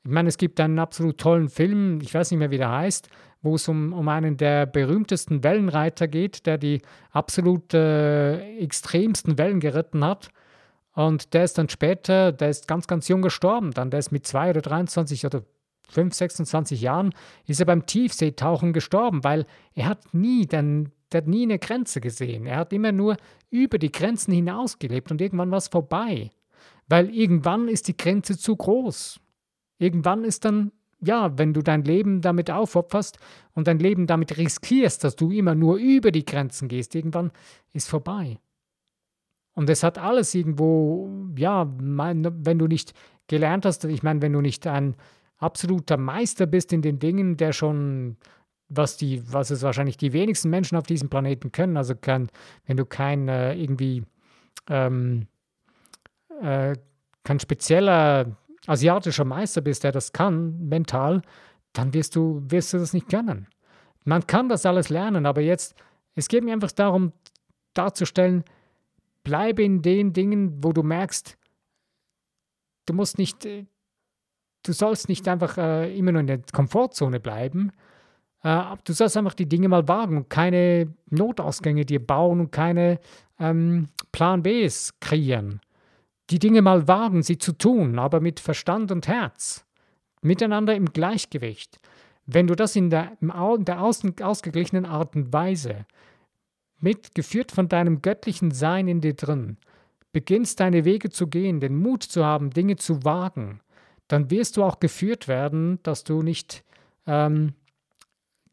Ich 0.04 0.12
meine, 0.12 0.30
es 0.30 0.38
gibt 0.38 0.60
einen 0.60 0.80
absolut 0.80 1.18
tollen 1.18 1.50
Film, 1.50 2.00
ich 2.02 2.14
weiß 2.14 2.32
nicht 2.32 2.40
mehr, 2.40 2.52
wie 2.52 2.58
der 2.58 2.72
heißt, 2.72 3.10
wo 3.41 3.56
es 3.56 3.67
um, 3.67 3.93
um 3.93 4.08
einen 4.10 4.38
der 4.38 4.65
berühmtesten 4.65 5.43
Wellenreiter 5.43 6.08
geht, 6.08 6.45
der 6.45 6.58
die 6.58 6.82
absolut 7.12 7.73
äh, 7.73 8.58
extremsten 8.58 9.38
Wellen 9.38 9.60
geritten 9.60 10.04
hat. 10.04 10.30
Und 10.93 11.34
der 11.34 11.43
ist 11.43 11.58
dann 11.58 11.69
später, 11.69 12.32
der 12.32 12.50
ist 12.50 12.67
ganz, 12.67 12.88
ganz 12.88 13.08
jung 13.08 13.21
gestorben. 13.21 13.71
Dann, 13.71 13.91
der 13.91 14.00
ist 14.00 14.12
mit 14.12 14.26
zwei 14.26 14.50
oder 14.50 14.62
23 14.62 15.26
oder 15.26 15.43
5, 15.89 16.13
26 16.13 16.82
Jahren, 16.82 17.13
ist 17.45 17.60
er 17.60 17.65
beim 17.65 17.86
Tiefseetauchen 17.86 18.73
gestorben, 18.73 19.23
weil 19.23 19.45
er 19.73 19.88
hat 19.88 20.13
nie, 20.13 20.45
den, 20.45 20.91
der 21.12 21.21
hat 21.21 21.28
nie 21.28 21.43
eine 21.43 21.60
Grenze 21.60 22.02
gesehen. 22.02 22.45
Er 22.45 22.58
hat 22.58 22.73
immer 22.73 22.91
nur 22.91 23.17
über 23.50 23.78
die 23.78 23.91
Grenzen 23.91 24.34
hinaus 24.34 24.80
gelebt 24.80 25.12
und 25.12 25.21
irgendwann 25.21 25.52
war 25.52 25.60
es 25.60 25.67
vorbei. 25.67 26.32
Weil 26.89 27.13
irgendwann 27.13 27.67
ist 27.67 27.88
die 27.88 27.97
Grenze 27.97 28.38
zu 28.38 28.56
groß. 28.56 29.19
Irgendwann 29.78 30.23
ist 30.23 30.45
dann, 30.45 30.71
ja, 31.00 31.38
wenn 31.38 31.54
du 31.54 31.62
dein 31.62 31.84
Leben 31.84 32.22
damit 32.22 32.50
aufopferst 32.50 33.18
und 33.54 33.68
dein 33.68 33.80
Leben 33.80 34.08
damit 34.08 34.38
riskierst, 34.38 35.04
dass 35.04 35.16
du 35.16 35.32
immer 35.32 35.56
nur 35.56 35.78
über 35.78 36.12
die 36.12 36.26
Grenzen 36.26 36.68
gehst, 36.68 36.96
irgendwann 36.96 37.32
ist 37.74 37.90
vorbei. 37.90 38.40
Und 39.54 39.70
es 39.70 39.84
hat 39.84 39.98
alles 39.98 40.34
irgendwo, 40.36 41.10
ja, 41.36 41.66
mein, 41.66 42.28
wenn 42.46 42.60
du 42.60 42.68
nicht 42.68 42.94
gelernt 43.28 43.66
hast, 43.66 43.86
ich 43.86 44.04
meine, 44.04 44.22
wenn 44.22 44.34
du 44.34 44.42
nicht 44.42 44.68
ein 44.68 44.96
absoluter 45.38 45.98
Meister 45.98 46.46
bist 46.46 46.74
in 46.74 46.82
den 46.82 47.00
Dingen, 47.00 47.38
der 47.38 47.54
schon, 47.54 48.18
was 48.70 48.98
die, 48.98 49.22
was 49.32 49.50
es 49.50 49.62
wahrscheinlich 49.62 49.98
die 49.98 50.14
wenigsten 50.14 50.50
Menschen 50.50 50.78
auf 50.78 50.86
diesem 50.86 51.10
Planeten 51.10 51.52
können, 51.52 51.78
also 51.78 51.96
kann, 51.96 52.30
wenn 52.66 52.78
du 52.78 52.86
kein 52.86 53.28
äh, 53.28 53.56
irgendwie 53.56 54.04
ähm, 54.70 55.28
äh, 56.42 56.76
kein 57.24 57.40
spezieller 57.40 58.38
asiatischer 58.68 59.26
Meister 59.26 59.62
bist, 59.62 59.84
der 59.84 59.92
das 59.92 60.12
kann, 60.12 60.68
mental, 60.68 61.22
dann 61.74 61.94
wirst 61.94 62.16
du, 62.16 62.44
wirst 62.48 62.74
du 62.74 62.78
das 62.78 62.94
nicht 62.94 63.10
können. 63.10 63.48
Man 64.04 64.26
kann 64.28 64.50
das 64.50 64.66
alles 64.66 64.90
lernen, 64.90 65.26
aber 65.26 65.42
jetzt, 65.42 65.76
es 66.16 66.28
geht 66.28 66.44
mir 66.44 66.54
einfach 66.54 66.72
darum, 66.72 67.14
darzustellen, 67.74 68.44
bleibe 69.24 69.64
in 69.64 69.82
den 69.82 70.14
Dingen, 70.14 70.64
wo 70.64 70.72
du 70.72 70.84
merkst, 70.84 71.38
du 72.86 72.94
musst 72.94 73.18
nicht, 73.18 73.46
äh, 73.46 73.66
du 74.64 74.74
sollst 74.74 75.10
nicht 75.10 75.28
einfach 75.28 75.58
äh, 75.58 75.98
immer 75.98 76.12
nur 76.12 76.22
in 76.22 76.28
der 76.28 76.42
Komfortzone 76.54 77.20
bleiben. 77.20 77.72
Äh, 78.44 78.64
du 78.84 78.94
sollst 78.94 79.18
einfach 79.18 79.34
die 79.34 79.50
Dinge 79.50 79.68
mal 79.68 79.88
wagen 79.88 80.18
und 80.18 80.30
keine 80.30 80.94
Notausgänge 81.10 81.86
dir 81.86 82.06
bauen 82.06 82.40
und 82.40 82.52
keine 82.52 83.00
ähm, 83.40 83.90
Plan 84.12 84.44
Bs 84.44 84.94
kreieren 85.00 85.60
die 86.30 86.40
Dinge 86.40 86.62
mal 86.62 86.88
wagen, 86.88 87.24
sie 87.24 87.38
zu 87.38 87.54
tun, 87.54 88.00
aber 88.00 88.20
mit 88.20 88.40
Verstand 88.40 88.92
und 88.92 89.08
Herz, 89.08 89.66
miteinander 90.22 90.76
im 90.76 90.86
Gleichgewicht. 90.86 91.80
Wenn 92.26 92.48
du 92.48 92.56
das 92.56 92.76
in 92.76 92.90
der, 92.90 93.18
in 93.22 93.66
der 93.66 93.82
ausgeglichenen 93.82 94.86
Art 94.86 95.16
und 95.16 95.32
Weise, 95.32 95.86
mitgeführt 96.80 97.52
von 97.52 97.70
deinem 97.70 98.02
göttlichen 98.02 98.52
Sein 98.52 98.88
in 98.88 99.02
dir 99.02 99.13
drin, 99.13 99.58
beginnst 100.12 100.60
deine 100.60 100.84
Wege 100.84 101.10
zu 101.10 101.28
gehen, 101.28 101.60
den 101.60 101.78
Mut 101.78 102.04
zu 102.04 102.26
haben, 102.26 102.50
Dinge 102.50 102.76
zu 102.76 103.04
wagen, 103.04 103.62
dann 104.08 104.30
wirst 104.30 104.58
du 104.58 104.63
auch 104.63 104.80
geführt 104.80 105.28
werden, 105.28 105.80
dass 105.84 106.04
du 106.04 106.22
nicht, 106.22 106.63
ähm, 107.06 107.54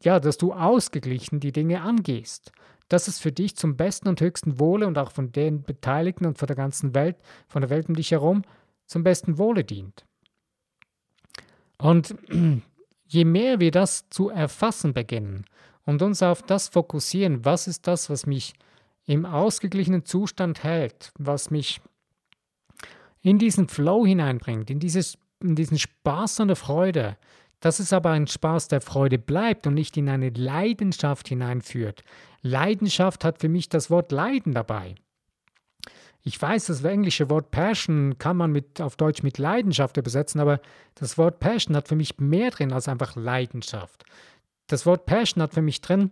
ja, 0.01 0.19
dass 0.19 0.37
du 0.37 0.53
ausgeglichen 0.53 1.39
die 1.39 1.51
Dinge 1.51 1.81
angehst 1.81 2.51
dass 2.89 3.07
es 3.07 3.19
für 3.19 3.31
dich 3.31 3.55
zum 3.55 3.75
besten 3.75 4.07
und 4.07 4.21
höchsten 4.21 4.59
Wohle 4.59 4.87
und 4.87 4.97
auch 4.97 5.11
von 5.11 5.31
den 5.31 5.63
Beteiligten 5.63 6.25
und 6.25 6.37
von 6.37 6.47
der 6.47 6.55
ganzen 6.55 6.93
Welt, 6.93 7.17
von 7.47 7.61
der 7.61 7.69
Welt 7.69 7.89
um 7.89 7.95
dich 7.95 8.11
herum, 8.11 8.43
zum 8.85 9.03
besten 9.03 9.37
Wohle 9.37 9.63
dient. 9.63 10.05
Und 11.77 12.15
je 13.07 13.25
mehr 13.25 13.59
wir 13.59 13.71
das 13.71 14.09
zu 14.09 14.29
erfassen 14.29 14.93
beginnen 14.93 15.45
und 15.85 16.01
uns 16.01 16.21
auf 16.21 16.43
das 16.43 16.67
fokussieren, 16.67 17.45
was 17.45 17.67
ist 17.67 17.87
das, 17.87 18.09
was 18.09 18.25
mich 18.25 18.53
im 19.05 19.25
ausgeglichenen 19.25 20.05
Zustand 20.05 20.63
hält, 20.63 21.11
was 21.17 21.51
mich 21.51 21.81
in 23.21 23.39
diesen 23.39 23.67
Flow 23.67 24.05
hineinbringt, 24.05 24.69
in, 24.69 24.79
dieses, 24.79 25.17
in 25.41 25.55
diesen 25.55 25.77
Spaß 25.79 26.41
und 26.41 26.55
Freude, 26.55 27.17
dass 27.59 27.79
es 27.79 27.93
aber 27.93 28.11
ein 28.11 28.27
Spaß 28.27 28.67
der 28.67 28.81
Freude 28.81 29.17
bleibt 29.17 29.65
und 29.65 29.73
nicht 29.73 29.97
in 29.97 30.09
eine 30.09 30.29
Leidenschaft 30.29 31.27
hineinführt. 31.27 32.03
Leidenschaft 32.45 33.25
hat 33.25 33.39
für 33.39 33.49
mich 33.49 33.69
das 33.69 33.89
Wort 33.89 34.11
Leiden 34.11 34.53
dabei. 34.53 34.93
Ich 36.21 36.39
weiß, 36.39 36.67
das 36.67 36.83
englische 36.83 37.29
Wort 37.29 37.49
Passion 37.49 38.17
kann 38.19 38.37
man 38.37 38.51
mit, 38.51 38.81
auf 38.81 38.95
Deutsch 38.97 39.23
mit 39.23 39.39
Leidenschaft 39.39 39.97
übersetzen, 39.97 40.39
aber 40.39 40.59
das 40.93 41.17
Wort 41.17 41.39
Passion 41.39 41.75
hat 41.75 41.87
für 41.87 41.95
mich 41.95 42.19
mehr 42.19 42.51
drin 42.51 42.71
als 42.71 42.87
einfach 42.87 43.15
Leidenschaft. 43.15 44.05
Das 44.67 44.85
Wort 44.85 45.07
Passion 45.07 45.41
hat 45.41 45.55
für 45.55 45.63
mich 45.63 45.81
drin, 45.81 46.11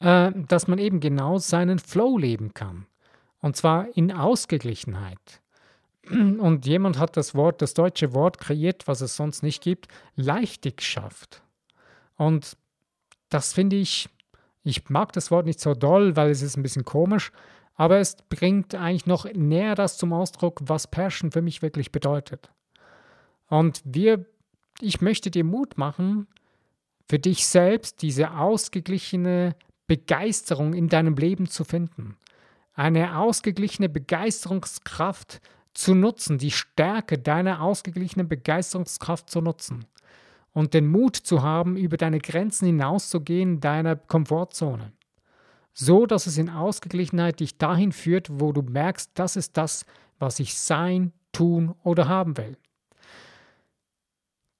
äh, 0.00 0.32
dass 0.48 0.66
man 0.66 0.78
eben 0.78 1.00
genau 1.00 1.38
seinen 1.38 1.78
Flow 1.78 2.16
leben 2.16 2.54
kann. 2.54 2.86
Und 3.40 3.56
zwar 3.56 3.94
in 3.94 4.12
Ausgeglichenheit. 4.12 5.42
Und 6.10 6.64
jemand 6.64 6.98
hat 6.98 7.18
das 7.18 7.34
Wort, 7.34 7.60
das 7.60 7.74
deutsche 7.74 8.14
Wort 8.14 8.38
kreiert, 8.38 8.88
was 8.88 9.02
es 9.02 9.14
sonst 9.16 9.42
nicht 9.42 9.62
gibt, 9.62 9.88
Leichtigschaft. 10.16 11.42
Und 12.16 12.56
das 13.28 13.52
finde 13.52 13.76
ich, 13.76 14.08
ich 14.64 14.88
mag 14.88 15.12
das 15.12 15.30
Wort 15.30 15.46
nicht 15.46 15.60
so 15.60 15.74
doll, 15.74 16.16
weil 16.16 16.30
es 16.30 16.42
ist 16.42 16.56
ein 16.56 16.62
bisschen 16.62 16.84
komisch, 16.84 17.30
aber 17.74 17.98
es 17.98 18.16
bringt 18.28 18.74
eigentlich 18.74 19.06
noch 19.06 19.30
näher 19.32 19.74
das 19.74 19.98
zum 19.98 20.12
Ausdruck, 20.12 20.60
was 20.64 20.86
Passion 20.86 21.30
für 21.30 21.42
mich 21.42 21.60
wirklich 21.60 21.92
bedeutet. 21.92 22.50
Und 23.48 23.82
wir, 23.84 24.24
ich 24.80 25.00
möchte 25.00 25.30
dir 25.30 25.44
Mut 25.44 25.76
machen, 25.76 26.26
für 27.06 27.18
dich 27.18 27.46
selbst 27.46 28.00
diese 28.00 28.32
ausgeglichene 28.32 29.54
Begeisterung 29.86 30.72
in 30.72 30.88
deinem 30.88 31.14
Leben 31.16 31.46
zu 31.46 31.64
finden. 31.64 32.16
Eine 32.72 33.18
ausgeglichene 33.18 33.90
Begeisterungskraft 33.90 35.42
zu 35.74 35.94
nutzen, 35.94 36.38
die 36.38 36.50
Stärke 36.50 37.18
deiner 37.18 37.60
ausgeglichenen 37.60 38.28
Begeisterungskraft 38.28 39.28
zu 39.28 39.42
nutzen 39.42 39.84
und 40.54 40.72
den 40.72 40.86
Mut 40.86 41.16
zu 41.16 41.42
haben, 41.42 41.76
über 41.76 41.98
deine 41.98 42.20
Grenzen 42.20 42.66
hinauszugehen, 42.66 43.60
deiner 43.60 43.96
Komfortzone 43.96 44.94
so 45.74 46.06
dass 46.06 46.26
es 46.26 46.38
in 46.38 46.48
Ausgeglichenheit 46.48 47.40
dich 47.40 47.58
dahin 47.58 47.92
führt, 47.92 48.28
wo 48.30 48.52
du 48.52 48.62
merkst, 48.62 49.10
das 49.14 49.36
ist 49.36 49.56
das, 49.56 49.84
was 50.18 50.38
ich 50.38 50.54
sein, 50.54 51.12
tun 51.32 51.74
oder 51.82 52.08
haben 52.08 52.36
will. 52.36 52.56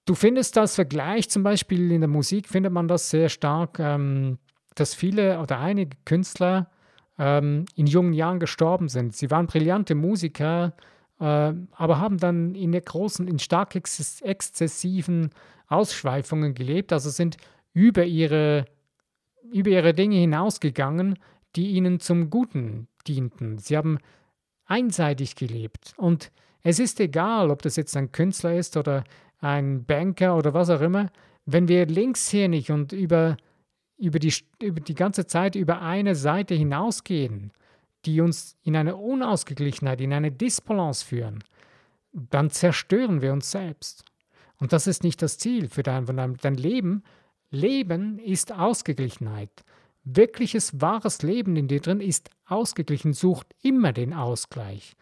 Du 0.07 0.15
findest 0.15 0.57
das 0.57 0.75
Vergleich 0.75 1.31
zum 1.31 1.45
Beispiel 1.45 1.93
in 1.93 2.01
der 2.01 2.09
Musik, 2.09 2.49
findet 2.49 2.73
man 2.73 2.89
das 2.89 3.09
sehr 3.09 3.29
stark, 3.29 3.79
ähm, 3.79 4.39
dass 4.75 4.95
viele 4.95 5.39
oder 5.39 5.61
einige 5.61 5.97
Künstler 6.05 6.69
ähm, 7.17 7.65
in 7.77 7.87
jungen 7.87 8.13
Jahren 8.13 8.41
gestorben 8.41 8.89
sind. 8.89 9.15
Sie 9.15 9.31
waren 9.31 9.47
brillante 9.47 9.95
Musiker, 9.95 10.75
aber 11.27 12.01
haben 12.01 12.19
dann 12.19 12.55
in 12.55 12.73
großen, 12.73 13.27
in 13.29 13.39
stark 13.39 13.75
exzessiven 13.75 15.31
Ausschweifungen 15.69 16.55
gelebt, 16.55 16.93
also 16.93 17.11
sind 17.11 17.37
über 17.73 18.05
ihre 18.05 18.67
über 19.53 19.71
ihre 19.71 19.95
Dinge 19.95 20.17
hinausgegangen, 20.17 21.19
die 21.55 21.73
ihnen 21.73 22.01
zum 22.01 22.31
Guten 22.31 22.89
dienten. 23.07 23.59
Sie 23.59 23.77
haben 23.77 23.99
einseitig 24.65 25.37
gelebt. 25.37 25.93
Und 25.97 26.33
es 26.63 26.79
ist 26.79 26.99
egal, 26.99 27.51
ob 27.51 27.63
das 27.63 27.77
jetzt 27.77 27.97
ein 27.97 28.11
Künstler 28.11 28.57
ist 28.57 28.77
oder 28.77 29.05
ein 29.41 29.85
Banker 29.85 30.37
oder 30.37 30.55
was 30.55 30.71
auch 30.71 30.81
immer, 30.81 31.11
wenn 31.45 31.69
wir 31.69 31.87
linkshirnig 31.87 32.71
und 32.71 32.93
über, 32.93 33.37
über, 33.99 34.19
die, 34.19 34.33
über 34.63 34.81
die 34.81 34.95
ganze 34.95 35.27
Zeit 35.27 35.55
über 35.55 35.83
eine 35.83 36.15
Seite 36.15 36.55
hinausgehen, 36.55 37.53
die 38.07 38.21
uns 38.21 38.57
in 38.63 38.77
eine 38.77 38.97
Unausgeglichenheit, 38.97 40.01
in 40.01 40.13
eine 40.13 40.33
Disbalance 40.33 41.05
führen, 41.05 41.43
dann 42.13 42.51
zerstören 42.51 43.23
wir 43.23 43.33
uns 43.33 43.51
selbst. 43.51 44.05
Und 44.59 44.73
das 44.73 44.87
ist 44.87 45.03
nicht 45.03 45.21
das 45.21 45.39
Ziel 45.39 45.69
für 45.69 45.83
dein, 45.83 46.07
dein 46.41 46.55
Leben 46.55 47.03
Leben 47.55 48.19
ist 48.19 48.53
Ausgeglichenheit. 48.53 49.65
Wirkliches, 50.05 50.81
wahres 50.81 51.23
Leben 51.23 51.57
in 51.57 51.69
dir 51.69 51.81
drin 51.81 52.01
ist 52.01 52.29
ausgeglichen, 52.47 53.15
sucht 53.15 53.47
immer 53.63 53.93
den 53.93 54.13
Ausgleich. 54.13 54.97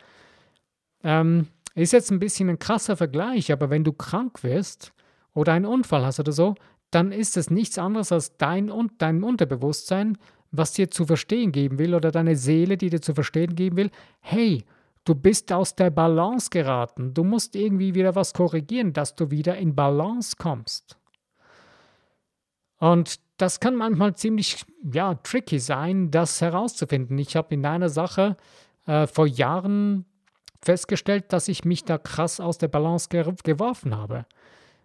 Ähm, 1.03 1.49
ist 1.75 1.93
jetzt 1.93 2.13
ein 2.13 2.21
bisschen 2.21 2.49
ein 2.49 2.59
krasser 2.59 2.97
Vergleich, 2.97 3.51
aber 3.51 3.71
wenn 3.71 3.83
du 3.83 3.93
krank 3.93 4.45
wirst 4.45 4.93
oder 5.35 5.55
einen 5.55 5.65
Unfall 5.65 6.05
hast 6.05 6.21
oder 6.21 6.33
so, 6.33 6.55
dann 6.91 7.11
ist 7.11 7.37
es 7.37 7.51
nichts 7.51 7.79
anderes 7.79 8.13
als 8.13 8.37
dein 8.37 8.71
und 8.71 8.93
dein 8.99 9.25
Unterbewusstsein, 9.25 10.19
was 10.53 10.75
dir 10.75 10.91
zu 10.91 11.07
verstehen 11.07 11.51
geben 11.51 11.79
will 11.79 11.95
oder 11.95 12.11
deine 12.11 12.37
Seele, 12.37 12.77
die 12.77 12.91
dir 12.91 13.01
zu 13.01 13.15
verstehen 13.15 13.57
geben 13.57 13.77
will, 13.77 13.91
hey, 14.21 14.65
du 15.05 15.15
bist 15.15 15.53
aus 15.53 15.75
der 15.75 15.91
Balance 15.91 16.51
geraten, 16.51 17.15
du 17.15 17.25
musst 17.25 17.57
irgendwie 17.57 17.95
wieder 17.95 18.15
was 18.15 18.35
korrigieren, 18.35 18.93
dass 18.93 19.15
du 19.15 19.31
wieder 19.31 19.57
in 19.57 19.75
Balance 19.75 20.37
kommst. 20.39 20.99
Und 22.79 23.21
das 23.39 23.61
kann 23.61 23.77
manchmal 23.77 24.15
ziemlich 24.15 24.65
ja, 24.93 25.15
tricky 25.15 25.59
sein, 25.59 26.11
das 26.11 26.41
herauszufinden. 26.41 27.17
Ich 27.19 27.35
habe 27.37 27.55
in 27.55 27.65
einer 27.65 27.89
Sache 27.89 28.37
äh, 28.87 29.07
vor 29.07 29.27
Jahren 29.27 30.05
festgestellt, 30.61 31.33
dass 31.33 31.49
ich 31.49 31.65
mich 31.65 31.85
da 31.85 31.99
krass 31.99 32.41
aus 32.41 32.59
der 32.59 32.69
Balance 32.69 33.09
ge 33.09 33.25
geworfen 33.43 33.97
habe. 33.97 34.27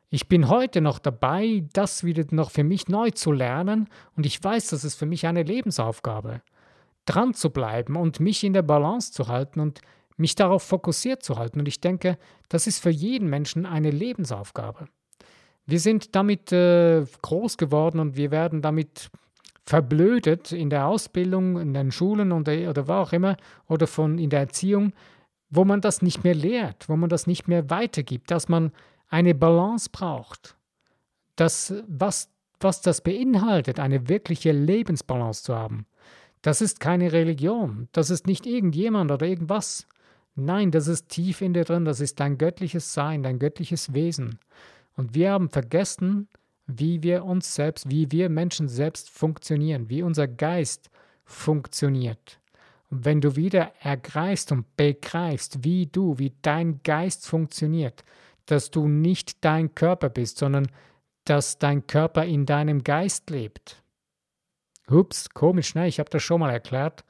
Ich 0.10 0.30
bin 0.30 0.48
heute 0.48 0.80
noch 0.80 1.00
dabei, 1.00 1.66
das 1.74 2.06
wieder 2.06 2.24
noch 2.32 2.52
für 2.52 2.64
mich 2.64 2.88
neu 2.88 3.12
zu 3.12 3.34
lernen 3.34 3.90
und 4.16 4.26
ich 4.26 4.42
weiß, 4.42 4.68
das 4.70 4.86
ist 4.86 4.96
für 4.96 5.06
mich 5.06 5.26
eine 5.28 5.44
Lebensaufgabe, 5.44 6.42
dran 7.06 7.34
zu 7.34 7.50
bleiben 7.50 7.98
und 7.98 8.22
mich 8.22 8.44
in 8.46 8.54
der 8.54 8.62
Balance 8.62 9.12
zu 9.12 9.28
halten 9.28 9.60
und 9.60 9.82
mich 10.16 10.36
darauf 10.36 10.64
fokussiert 10.64 11.24
zu 11.24 11.38
halten. 11.38 11.60
Und 11.60 11.68
ich 11.68 11.82
denke, 11.82 12.18
das 12.48 12.68
ist 12.68 12.80
für 12.80 12.90
jeden 12.90 13.30
Menschen 13.30 13.66
eine 13.66 13.92
Lebensaufgabe. 13.92 14.88
Wir 15.66 15.80
sind 15.82 16.16
damit 16.16 16.54
äh, 16.54 17.06
groß 17.22 17.58
geworden 17.58 18.00
und 18.00 18.16
wir 18.16 18.32
werden 18.32 18.62
damit 18.62 19.10
verblödet 19.66 20.54
in 20.54 20.70
der 20.70 20.88
Ausbildung, 20.88 21.60
in 21.60 21.74
den 21.74 21.92
Schulen 21.92 22.32
und, 22.32 22.48
oder 22.48 22.88
wo 22.88 22.94
auch 22.94 23.12
immer 23.12 23.36
oder 23.68 23.86
von 23.86 24.18
in 24.18 24.30
der 24.30 24.40
Erziehung, 24.40 24.94
wo 25.50 25.66
man 25.66 25.82
das 25.82 26.02
nicht 26.02 26.24
mehr 26.24 26.36
lehrt, 26.36 26.88
wo 26.88 26.96
man 26.96 27.10
das 27.10 27.28
nicht 27.28 27.50
mehr 27.50 27.70
weitergibt, 27.70 28.32
dass 28.32 28.48
man 28.48 28.72
eine 29.10 29.36
Balance 29.36 29.90
braucht. 29.92 30.58
Das, 31.36 31.74
was, 31.88 32.30
was 32.60 32.82
das 32.82 33.02
beinhaltet, 33.02 33.80
eine 33.80 34.10
wirkliche 34.10 34.52
Lebensbalance 34.52 35.44
zu 35.44 35.56
haben. 35.56 35.86
Das 36.42 36.62
ist 36.62 36.80
keine 36.80 37.12
Religion, 37.12 37.90
das 37.92 38.10
ist 38.10 38.28
nicht 38.28 38.46
irgendjemand 38.46 39.12
oder 39.12 39.26
irgendwas. 39.26 39.88
Nein, 40.36 40.72
das 40.72 40.88
ist 40.88 41.10
tief 41.10 41.42
in 41.42 41.54
dir 41.54 41.66
drin, 41.66 41.86
das 41.86 42.00
ist 42.00 42.20
dein 42.20 42.38
göttliches 42.38 42.94
Sein, 42.94 43.24
dein 43.24 43.40
göttliches 43.40 43.94
Wesen. 43.94 44.40
Und 44.96 45.16
wir 45.16 45.32
haben 45.32 45.50
vergessen, 45.50 46.28
wie 46.68 47.02
wir 47.02 47.24
uns 47.24 47.56
selbst, 47.56 47.90
wie 47.90 48.12
wir 48.12 48.30
Menschen 48.30 48.68
selbst 48.68 49.10
funktionieren, 49.10 49.90
wie 49.90 50.04
unser 50.04 50.28
Geist 50.28 50.90
funktioniert. 51.26 52.40
Und 52.90 53.06
wenn 53.06 53.22
du 53.22 53.36
wieder 53.36 53.72
ergreifst 53.82 54.52
und 54.52 54.76
begreifst, 54.76 55.64
wie 55.64 55.88
du, 55.88 56.18
wie 56.20 56.34
dein 56.42 56.82
Geist 56.84 57.28
funktioniert, 57.28 58.04
dass 58.48 58.72
du 58.72 58.88
nicht 58.88 59.44
dein 59.46 59.76
Körper 59.76 60.10
bist, 60.10 60.40
sondern 60.40 60.68
dass 61.26 61.60
dein 61.60 61.86
Körper 61.88 62.26
in 62.26 62.46
deinem 62.46 62.84
Geist 62.84 63.30
lebt. 63.30 63.84
Ups, 64.90 65.30
komisch, 65.30 65.76
ne? 65.76 65.88
Ich 65.88 66.00
habe 66.00 66.10
das 66.10 66.24
schon 66.24 66.40
mal 66.40 66.50
erklärt. 66.50 67.04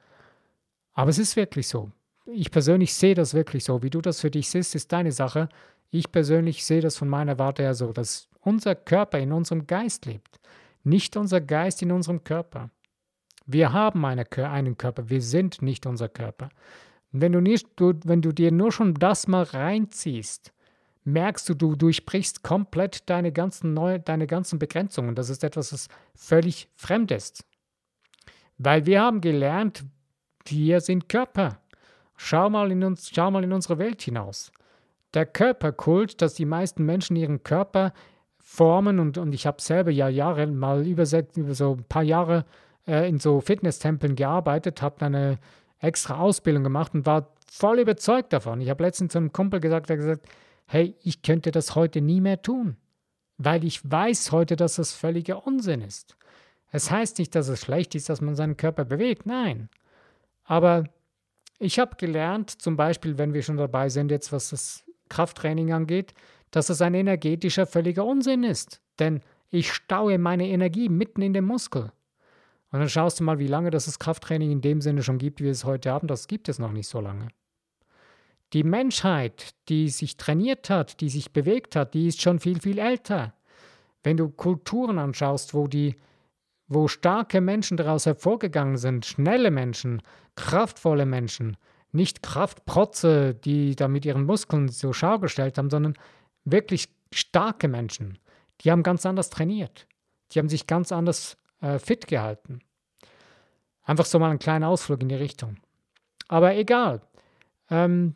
Aber 0.94 1.10
es 1.10 1.20
ist 1.20 1.36
wirklich 1.36 1.68
so. 1.68 1.92
Ich 2.26 2.52
persönlich 2.52 2.94
sehe 2.94 3.14
das 3.14 3.34
wirklich 3.34 3.64
so. 3.64 3.84
Wie 3.84 3.92
du 3.92 4.02
das 4.02 4.20
für 4.20 4.32
dich 4.32 4.50
siehst, 4.50 4.76
ist 4.76 4.92
deine 4.92 5.12
Sache. 5.12 5.48
Ich 5.92 6.12
persönlich 6.12 6.66
sehe 6.66 6.82
das 6.82 6.98
von 6.98 7.08
meiner 7.08 7.38
Warte 7.40 7.62
her 7.62 7.76
so, 7.76 7.94
dass 7.94 8.28
unser 8.42 8.76
Körper 8.76 9.20
in 9.20 9.32
unserem 9.32 9.68
Geist 9.68 10.06
lebt, 10.06 10.40
nicht 10.84 11.16
unser 11.16 11.40
Geist 11.40 11.82
in 11.82 11.92
unserem 11.92 12.24
Körper. 12.24 12.72
Wir 13.46 13.72
haben 13.72 14.04
eine, 14.06 14.26
einen 14.50 14.78
Körper, 14.78 15.10
wir 15.10 15.22
sind 15.22 15.62
nicht 15.62 15.86
unser 15.86 16.10
Körper. 16.10 16.50
Wenn 17.12 17.32
du, 17.32 17.42
nicht, 17.42 17.68
du, 17.78 17.94
wenn 18.04 18.22
du 18.22 18.34
dir 18.34 18.52
nur 18.52 18.72
schon 18.72 18.94
das 18.96 19.28
mal 19.28 19.44
reinziehst, 19.44 20.52
merkst 21.08 21.50
du, 21.50 21.54
du 21.54 21.76
durchbrichst 21.76 22.44
komplett 22.44 23.10
deine 23.10 23.32
ganzen, 23.32 23.74
neue, 23.74 24.00
deine 24.00 24.28
ganzen 24.28 24.60
Begrenzungen. 24.60 25.16
Das 25.16 25.30
ist 25.30 25.44
etwas, 25.44 25.70
das 25.70 25.88
völlig 26.16 26.70
fremd 26.76 27.12
ist. 27.12 27.46
Weil 28.58 28.86
wir 28.86 29.02
haben 29.02 29.22
gelernt, 29.22 29.86
wir 30.46 30.82
sind 30.82 31.10
Körper. 31.10 31.60
Schau 32.16 32.50
mal 32.50 32.72
in, 32.72 32.84
uns, 32.84 33.12
schau 33.14 33.32
mal 33.32 33.44
in 33.44 33.54
unsere 33.54 33.78
Welt 33.78 34.02
hinaus 34.02 34.52
der 35.14 35.26
Körperkult, 35.26 36.22
dass 36.22 36.34
die 36.34 36.46
meisten 36.46 36.86
Menschen 36.86 37.16
ihren 37.16 37.44
Körper 37.44 37.94
formen 38.38 39.00
und, 39.00 39.18
und 39.18 39.34
ich 39.34 39.48
habe 39.48 39.62
selber 39.62 39.92
ja 39.92 40.08
Jahre 40.08 40.48
mal 40.48 40.86
über, 40.86 41.04
über 41.36 41.56
so 41.56 41.74
ein 41.74 41.84
paar 41.86 42.04
Jahre 42.04 42.46
äh, 42.88 43.10
in 43.10 43.20
so 43.20 43.42
Fitnesstempeln 43.42 44.16
gearbeitet, 44.16 44.82
habe 44.82 45.06
eine 45.06 45.40
extra 45.80 46.20
Ausbildung 46.20 46.64
gemacht 46.64 46.94
und 46.94 47.06
war 47.06 47.34
voll 47.50 47.80
überzeugt 47.80 48.34
davon. 48.34 48.62
Ich 48.62 48.70
habe 48.70 48.84
letztens 48.84 49.14
zu 49.14 49.18
einem 49.18 49.34
Kumpel 49.34 49.60
gesagt, 49.60 49.90
der 49.90 49.98
gesagt, 49.98 50.28
hey, 50.68 50.96
ich 51.02 51.22
könnte 51.22 51.52
das 51.52 51.76
heute 51.76 52.02
nie 52.02 52.22
mehr 52.22 52.42
tun, 52.42 52.78
weil 53.38 53.64
ich 53.64 53.90
weiß 53.90 54.32
heute, 54.32 54.56
dass 54.56 54.76
das 54.76 54.94
völliger 54.94 55.48
Unsinn 55.48 55.82
ist. 55.82 56.16
Es 56.72 56.92
heißt 56.92 57.20
nicht, 57.20 57.34
dass 57.36 57.48
es 57.48 57.62
schlecht 57.62 57.96
ist, 57.96 58.10
dass 58.10 58.22
man 58.22 58.36
seinen 58.36 58.58
Körper 58.58 58.86
bewegt, 58.86 59.26
nein. 59.26 59.70
Aber 60.44 60.86
Ich 61.60 61.80
habe 61.80 61.96
gelernt, 61.96 62.52
zum 62.62 62.78
Beispiel, 62.78 63.18
wenn 63.18 63.34
wir 63.34 63.42
schon 63.42 63.58
dabei 63.58 63.90
sind, 63.90 64.12
jetzt 64.12 64.32
was 64.32 64.50
das 64.52 64.84
Krafttraining 65.10 65.74
angeht, 65.74 66.14
dass 66.52 66.70
es 66.70 66.82
ein 66.82 66.94
energetischer 66.94 67.66
völliger 67.66 68.06
Unsinn 68.06 68.44
ist. 68.44 68.82
Denn 69.00 69.22
ich 69.50 69.74
staue 69.74 70.18
meine 70.20 70.48
Energie 70.48 70.90
mitten 70.90 71.22
in 71.22 71.34
dem 71.34 71.46
Muskel. 71.46 71.92
Und 72.72 72.80
dann 72.80 72.90
schaust 72.90 73.20
du 73.20 73.24
mal, 73.24 73.40
wie 73.40 73.48
lange 73.48 73.72
das 73.72 73.98
Krafttraining 73.98 74.52
in 74.52 74.62
dem 74.62 74.82
Sinne 74.82 75.02
schon 75.02 75.18
gibt, 75.18 75.40
wie 75.40 75.46
wir 75.46 75.52
es 75.52 75.66
heute 75.66 75.90
haben. 75.92 76.08
Das 76.08 76.28
gibt 76.28 76.50
es 76.50 76.60
noch 76.60 76.72
nicht 76.72 76.88
so 76.88 77.02
lange. 77.02 77.30
Die 78.54 78.64
Menschheit, 78.64 79.56
die 79.70 79.90
sich 79.90 80.18
trainiert 80.18 80.70
hat, 80.70 81.02
die 81.02 81.10
sich 81.10 81.34
bewegt 81.34 81.76
hat, 81.76 81.94
die 81.94 82.08
ist 82.08 82.22
schon 82.22 82.40
viel, 82.40 82.62
viel 82.62 82.80
älter. 82.80 83.34
Wenn 84.04 84.18
du 84.18 84.30
Kulturen 84.30 85.00
anschaust, 85.00 85.54
wo 85.54 85.68
die 85.68 85.96
wo 86.68 86.88
starke 86.88 87.42
Menschen 87.42 87.78
daraus 87.78 88.06
hervorgegangen 88.06 88.78
sind, 88.78 89.06
schnelle 89.06 89.52
Menschen, 89.52 90.02
kraftvolle 90.36 91.06
Menschen, 91.06 91.58
nicht 91.92 92.22
Kraftprotze, 92.22 93.34
die 93.34 93.76
da 93.76 93.88
mit 93.88 94.06
ihren 94.06 94.26
Muskeln 94.26 94.68
so 94.68 94.92
Schau 94.92 95.20
gestellt 95.20 95.58
haben, 95.58 95.70
sondern 95.70 95.94
wirklich 96.44 96.90
starke 97.14 97.68
Menschen, 97.68 98.18
die 98.62 98.72
haben 98.72 98.84
ganz 98.84 99.06
anders 99.06 99.30
trainiert. 99.30 99.88
Die 100.32 100.40
haben 100.40 100.50
sich 100.50 100.68
ganz 100.68 100.92
anders 100.92 101.38
äh, 101.62 101.80
fit 101.80 102.08
gehalten. 102.08 102.60
Einfach 103.84 104.06
so 104.06 104.20
mal 104.20 104.32
ein 104.32 104.40
kleiner 104.40 104.68
Ausflug 104.68 105.02
in 105.02 105.10
die 105.10 105.16
Richtung. 105.16 105.58
Aber 106.28 106.56
egal. 106.56 107.02
Ähm, 107.70 108.16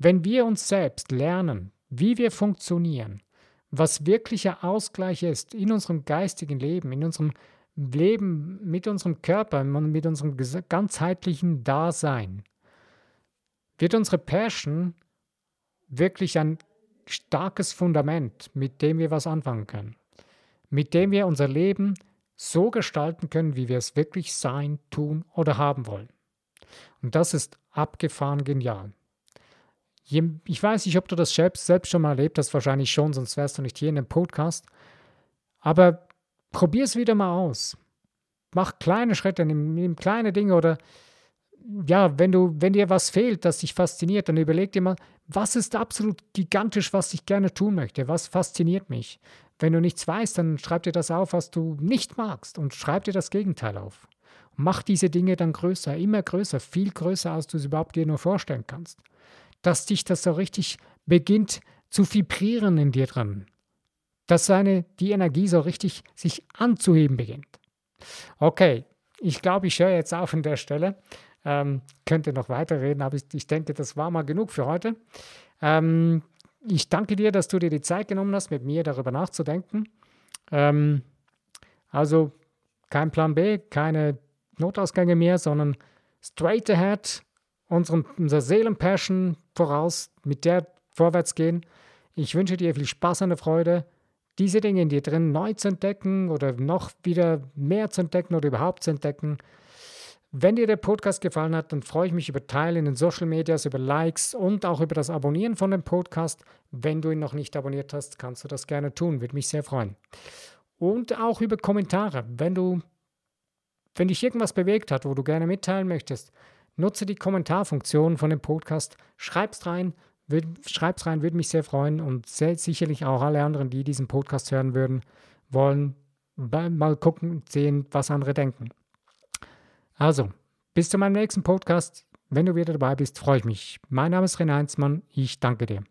wenn 0.00 0.24
wir 0.24 0.46
uns 0.46 0.66
selbst 0.66 1.12
lernen, 1.12 1.72
wie 1.90 2.16
wir 2.16 2.30
funktionieren, 2.30 3.22
was 3.70 4.06
wirklicher 4.06 4.64
Ausgleich 4.64 5.22
ist 5.22 5.52
in 5.54 5.70
unserem 5.70 6.06
geistigen 6.06 6.58
Leben, 6.58 6.90
in 6.90 7.04
unserem 7.04 7.32
Leben 7.76 8.58
mit 8.64 8.88
unserem 8.88 9.20
Körper, 9.20 9.62
mit 9.62 10.06
unserem 10.06 10.36
ganzheitlichen 10.68 11.64
Dasein, 11.64 12.42
wird 13.78 13.94
unsere 13.94 14.16
Passion 14.16 14.94
wirklich 15.88 16.38
ein 16.38 16.58
starkes 17.06 17.74
Fundament, 17.74 18.50
mit 18.54 18.80
dem 18.80 18.98
wir 18.98 19.10
was 19.10 19.26
anfangen 19.26 19.66
können, 19.66 19.96
mit 20.70 20.94
dem 20.94 21.10
wir 21.10 21.26
unser 21.26 21.46
Leben 21.46 21.94
so 22.36 22.70
gestalten 22.70 23.28
können, 23.28 23.54
wie 23.54 23.68
wir 23.68 23.76
es 23.76 23.96
wirklich 23.96 24.34
sein, 24.34 24.78
tun 24.88 25.26
oder 25.34 25.58
haben 25.58 25.86
wollen. 25.86 26.08
Und 27.02 27.14
das 27.14 27.34
ist 27.34 27.58
abgefahren 27.70 28.44
genial. 28.44 28.94
Ich 30.10 30.62
weiß 30.62 30.86
nicht, 30.86 30.98
ob 30.98 31.06
du 31.08 31.14
das 31.14 31.32
selbst, 31.32 31.66
selbst 31.66 31.90
schon 31.90 32.02
mal 32.02 32.10
erlebt 32.10 32.38
hast, 32.38 32.52
wahrscheinlich 32.52 32.90
schon, 32.90 33.12
sonst 33.12 33.36
wärst 33.36 33.58
du 33.58 33.62
nicht 33.62 33.78
hier 33.78 33.90
in 33.90 33.94
dem 33.94 34.06
Podcast. 34.06 34.66
Aber 35.60 36.08
probier 36.50 36.84
es 36.84 36.96
wieder 36.96 37.14
mal 37.14 37.32
aus. 37.32 37.76
Mach 38.54 38.78
kleine 38.80 39.14
Schritte, 39.14 39.44
nimm, 39.44 39.74
nimm 39.74 39.94
kleine 39.94 40.32
Dinge 40.32 40.54
oder 40.54 40.78
ja, 41.86 42.18
wenn 42.18 42.32
du, 42.32 42.56
wenn 42.58 42.72
dir 42.72 42.88
was 42.88 43.10
fehlt, 43.10 43.44
das 43.44 43.58
dich 43.58 43.74
fasziniert, 43.74 44.28
dann 44.28 44.36
überleg 44.36 44.72
dir 44.72 44.80
mal, 44.80 44.96
was 45.28 45.54
ist 45.54 45.76
absolut 45.76 46.20
gigantisch, 46.32 46.92
was 46.92 47.14
ich 47.14 47.26
gerne 47.26 47.54
tun 47.54 47.74
möchte? 47.74 48.08
Was 48.08 48.26
fasziniert 48.26 48.90
mich? 48.90 49.20
Wenn 49.58 49.74
du 49.74 49.80
nichts 49.80 50.08
weißt, 50.08 50.38
dann 50.38 50.58
schreib 50.58 50.84
dir 50.84 50.92
das 50.92 51.10
auf, 51.10 51.32
was 51.32 51.50
du 51.50 51.76
nicht 51.78 52.16
magst 52.16 52.58
und 52.58 52.74
schreib 52.74 53.04
dir 53.04 53.12
das 53.12 53.30
Gegenteil 53.30 53.76
auf. 53.76 54.08
Mach 54.56 54.82
diese 54.82 55.10
Dinge 55.10 55.36
dann 55.36 55.52
größer, 55.52 55.96
immer 55.96 56.22
größer, 56.22 56.58
viel 56.58 56.90
größer, 56.90 57.30
als 57.30 57.46
du 57.46 57.58
es 57.58 57.66
überhaupt 57.66 57.94
dir 57.94 58.06
nur 58.06 58.18
vorstellen 58.18 58.64
kannst 58.66 58.98
dass 59.62 59.86
dich 59.86 60.04
das 60.04 60.22
so 60.22 60.32
richtig 60.32 60.78
beginnt 61.06 61.60
zu 61.90 62.10
vibrieren 62.12 62.78
in 62.78 62.92
dir 62.92 63.06
drin. 63.06 63.46
Dass 64.26 64.46
seine, 64.46 64.84
die 65.00 65.10
Energie 65.10 65.48
so 65.48 65.60
richtig 65.60 66.02
sich 66.14 66.44
anzuheben 66.56 67.16
beginnt. 67.16 67.46
Okay, 68.38 68.84
ich 69.18 69.42
glaube, 69.42 69.66
ich 69.66 69.78
höre 69.78 69.90
jetzt 69.90 70.14
auf 70.14 70.32
an 70.32 70.42
der 70.42 70.56
Stelle. 70.56 70.96
Ähm, 71.44 71.82
könnte 72.04 72.32
noch 72.32 72.48
weiterreden, 72.48 73.02
aber 73.02 73.16
ich, 73.16 73.24
ich, 73.32 73.46
denke, 73.46 73.74
das 73.74 73.96
war 73.96 74.10
mal 74.10 74.22
genug 74.22 74.50
für 74.50 74.66
heute. 74.66 74.96
Ähm, 75.62 76.22
ich 76.68 76.88
danke 76.88 77.16
dir, 77.16 77.32
dass 77.32 77.48
du 77.48 77.58
dir 77.58 77.70
die 77.70 77.80
Zeit 77.80 78.08
genommen 78.08 78.34
hast, 78.34 78.50
mit 78.50 78.62
mir 78.62 78.82
darüber 78.82 79.10
nachzudenken. 79.10 79.88
Ähm, 80.52 81.02
also 81.88 82.32
kein 82.90 83.10
Plan 83.10 83.34
B, 83.34 83.58
keine 83.58 84.18
Notausgänge 84.58 85.16
mehr, 85.16 85.38
sondern 85.38 85.76
straight 86.20 86.68
ahead, 86.68 87.22
unseren, 87.70 88.04
unserer 88.18 88.42
Seelenpassion 88.42 89.36
voraus, 89.54 90.10
mit 90.24 90.44
der 90.44 90.66
vorwärts 90.90 91.34
gehen. 91.34 91.64
Ich 92.14 92.34
wünsche 92.34 92.56
dir 92.56 92.74
viel 92.74 92.86
Spaß 92.86 93.22
und 93.22 93.36
Freude, 93.36 93.86
diese 94.38 94.60
Dinge 94.60 94.82
in 94.82 94.88
dir 94.88 95.00
drin 95.00 95.32
neu 95.32 95.54
zu 95.54 95.68
entdecken 95.68 96.28
oder 96.28 96.52
noch 96.52 96.90
wieder 97.02 97.42
mehr 97.54 97.90
zu 97.90 98.02
entdecken 98.02 98.34
oder 98.34 98.48
überhaupt 98.48 98.82
zu 98.82 98.90
entdecken. 98.90 99.38
Wenn 100.32 100.56
dir 100.56 100.66
der 100.66 100.76
Podcast 100.76 101.20
gefallen 101.20 101.56
hat, 101.56 101.72
dann 101.72 101.82
freue 101.82 102.06
ich 102.06 102.12
mich 102.12 102.28
über 102.28 102.46
Teilen 102.46 102.76
in 102.76 102.84
den 102.84 102.94
Social 102.94 103.26
Medias, 103.26 103.64
über 103.64 103.78
Likes 103.78 104.34
und 104.34 104.64
auch 104.64 104.80
über 104.80 104.94
das 104.94 105.10
Abonnieren 105.10 105.56
von 105.56 105.72
dem 105.72 105.82
Podcast. 105.82 106.44
Wenn 106.70 107.02
du 107.02 107.10
ihn 107.10 107.18
noch 107.18 107.32
nicht 107.32 107.56
abonniert 107.56 107.92
hast, 107.92 108.18
kannst 108.18 108.44
du 108.44 108.48
das 108.48 108.66
gerne 108.66 108.94
tun, 108.94 109.20
würde 109.20 109.34
mich 109.34 109.48
sehr 109.48 109.64
freuen. 109.64 109.96
Und 110.78 111.18
auch 111.20 111.40
über 111.40 111.56
Kommentare. 111.56 112.24
Wenn 112.28 112.54
du, 112.54 112.80
wenn 113.96 114.08
dich 114.08 114.22
irgendwas 114.22 114.52
bewegt 114.52 114.92
hat, 114.92 115.04
wo 115.04 115.14
du 115.14 115.24
gerne 115.24 115.48
mitteilen 115.48 115.88
möchtest, 115.88 116.32
Nutze 116.76 117.06
die 117.06 117.16
Kommentarfunktion 117.16 118.16
von 118.16 118.30
dem 118.30 118.40
Podcast, 118.40 118.96
schreib's 119.16 119.66
rein, 119.66 119.94
würd, 120.26 120.46
schreib's 120.66 121.06
rein, 121.06 121.22
würde 121.22 121.36
mich 121.36 121.48
sehr 121.48 121.64
freuen 121.64 122.00
und 122.00 122.26
sehr, 122.26 122.56
sicherlich 122.56 123.04
auch 123.04 123.22
alle 123.22 123.42
anderen, 123.42 123.70
die 123.70 123.84
diesen 123.84 124.08
Podcast 124.08 124.50
hören 124.52 124.74
würden, 124.74 125.02
wollen 125.50 125.94
mal 126.36 126.96
gucken, 126.96 127.42
sehen, 127.48 127.86
was 127.90 128.10
andere 128.10 128.34
denken. 128.34 128.70
Also, 129.94 130.30
bis 130.74 130.88
zu 130.88 130.98
meinem 130.98 131.12
nächsten 131.12 131.42
Podcast. 131.42 132.06
Wenn 132.30 132.46
du 132.46 132.54
wieder 132.54 132.72
dabei 132.72 132.94
bist, 132.94 133.18
freue 133.18 133.38
ich 133.38 133.44
mich. 133.44 133.80
Mein 133.88 134.12
Name 134.12 134.24
ist 134.24 134.38
René 134.38 134.54
Heinzmann. 134.54 135.02
Ich 135.10 135.40
danke 135.40 135.66
dir. 135.66 135.82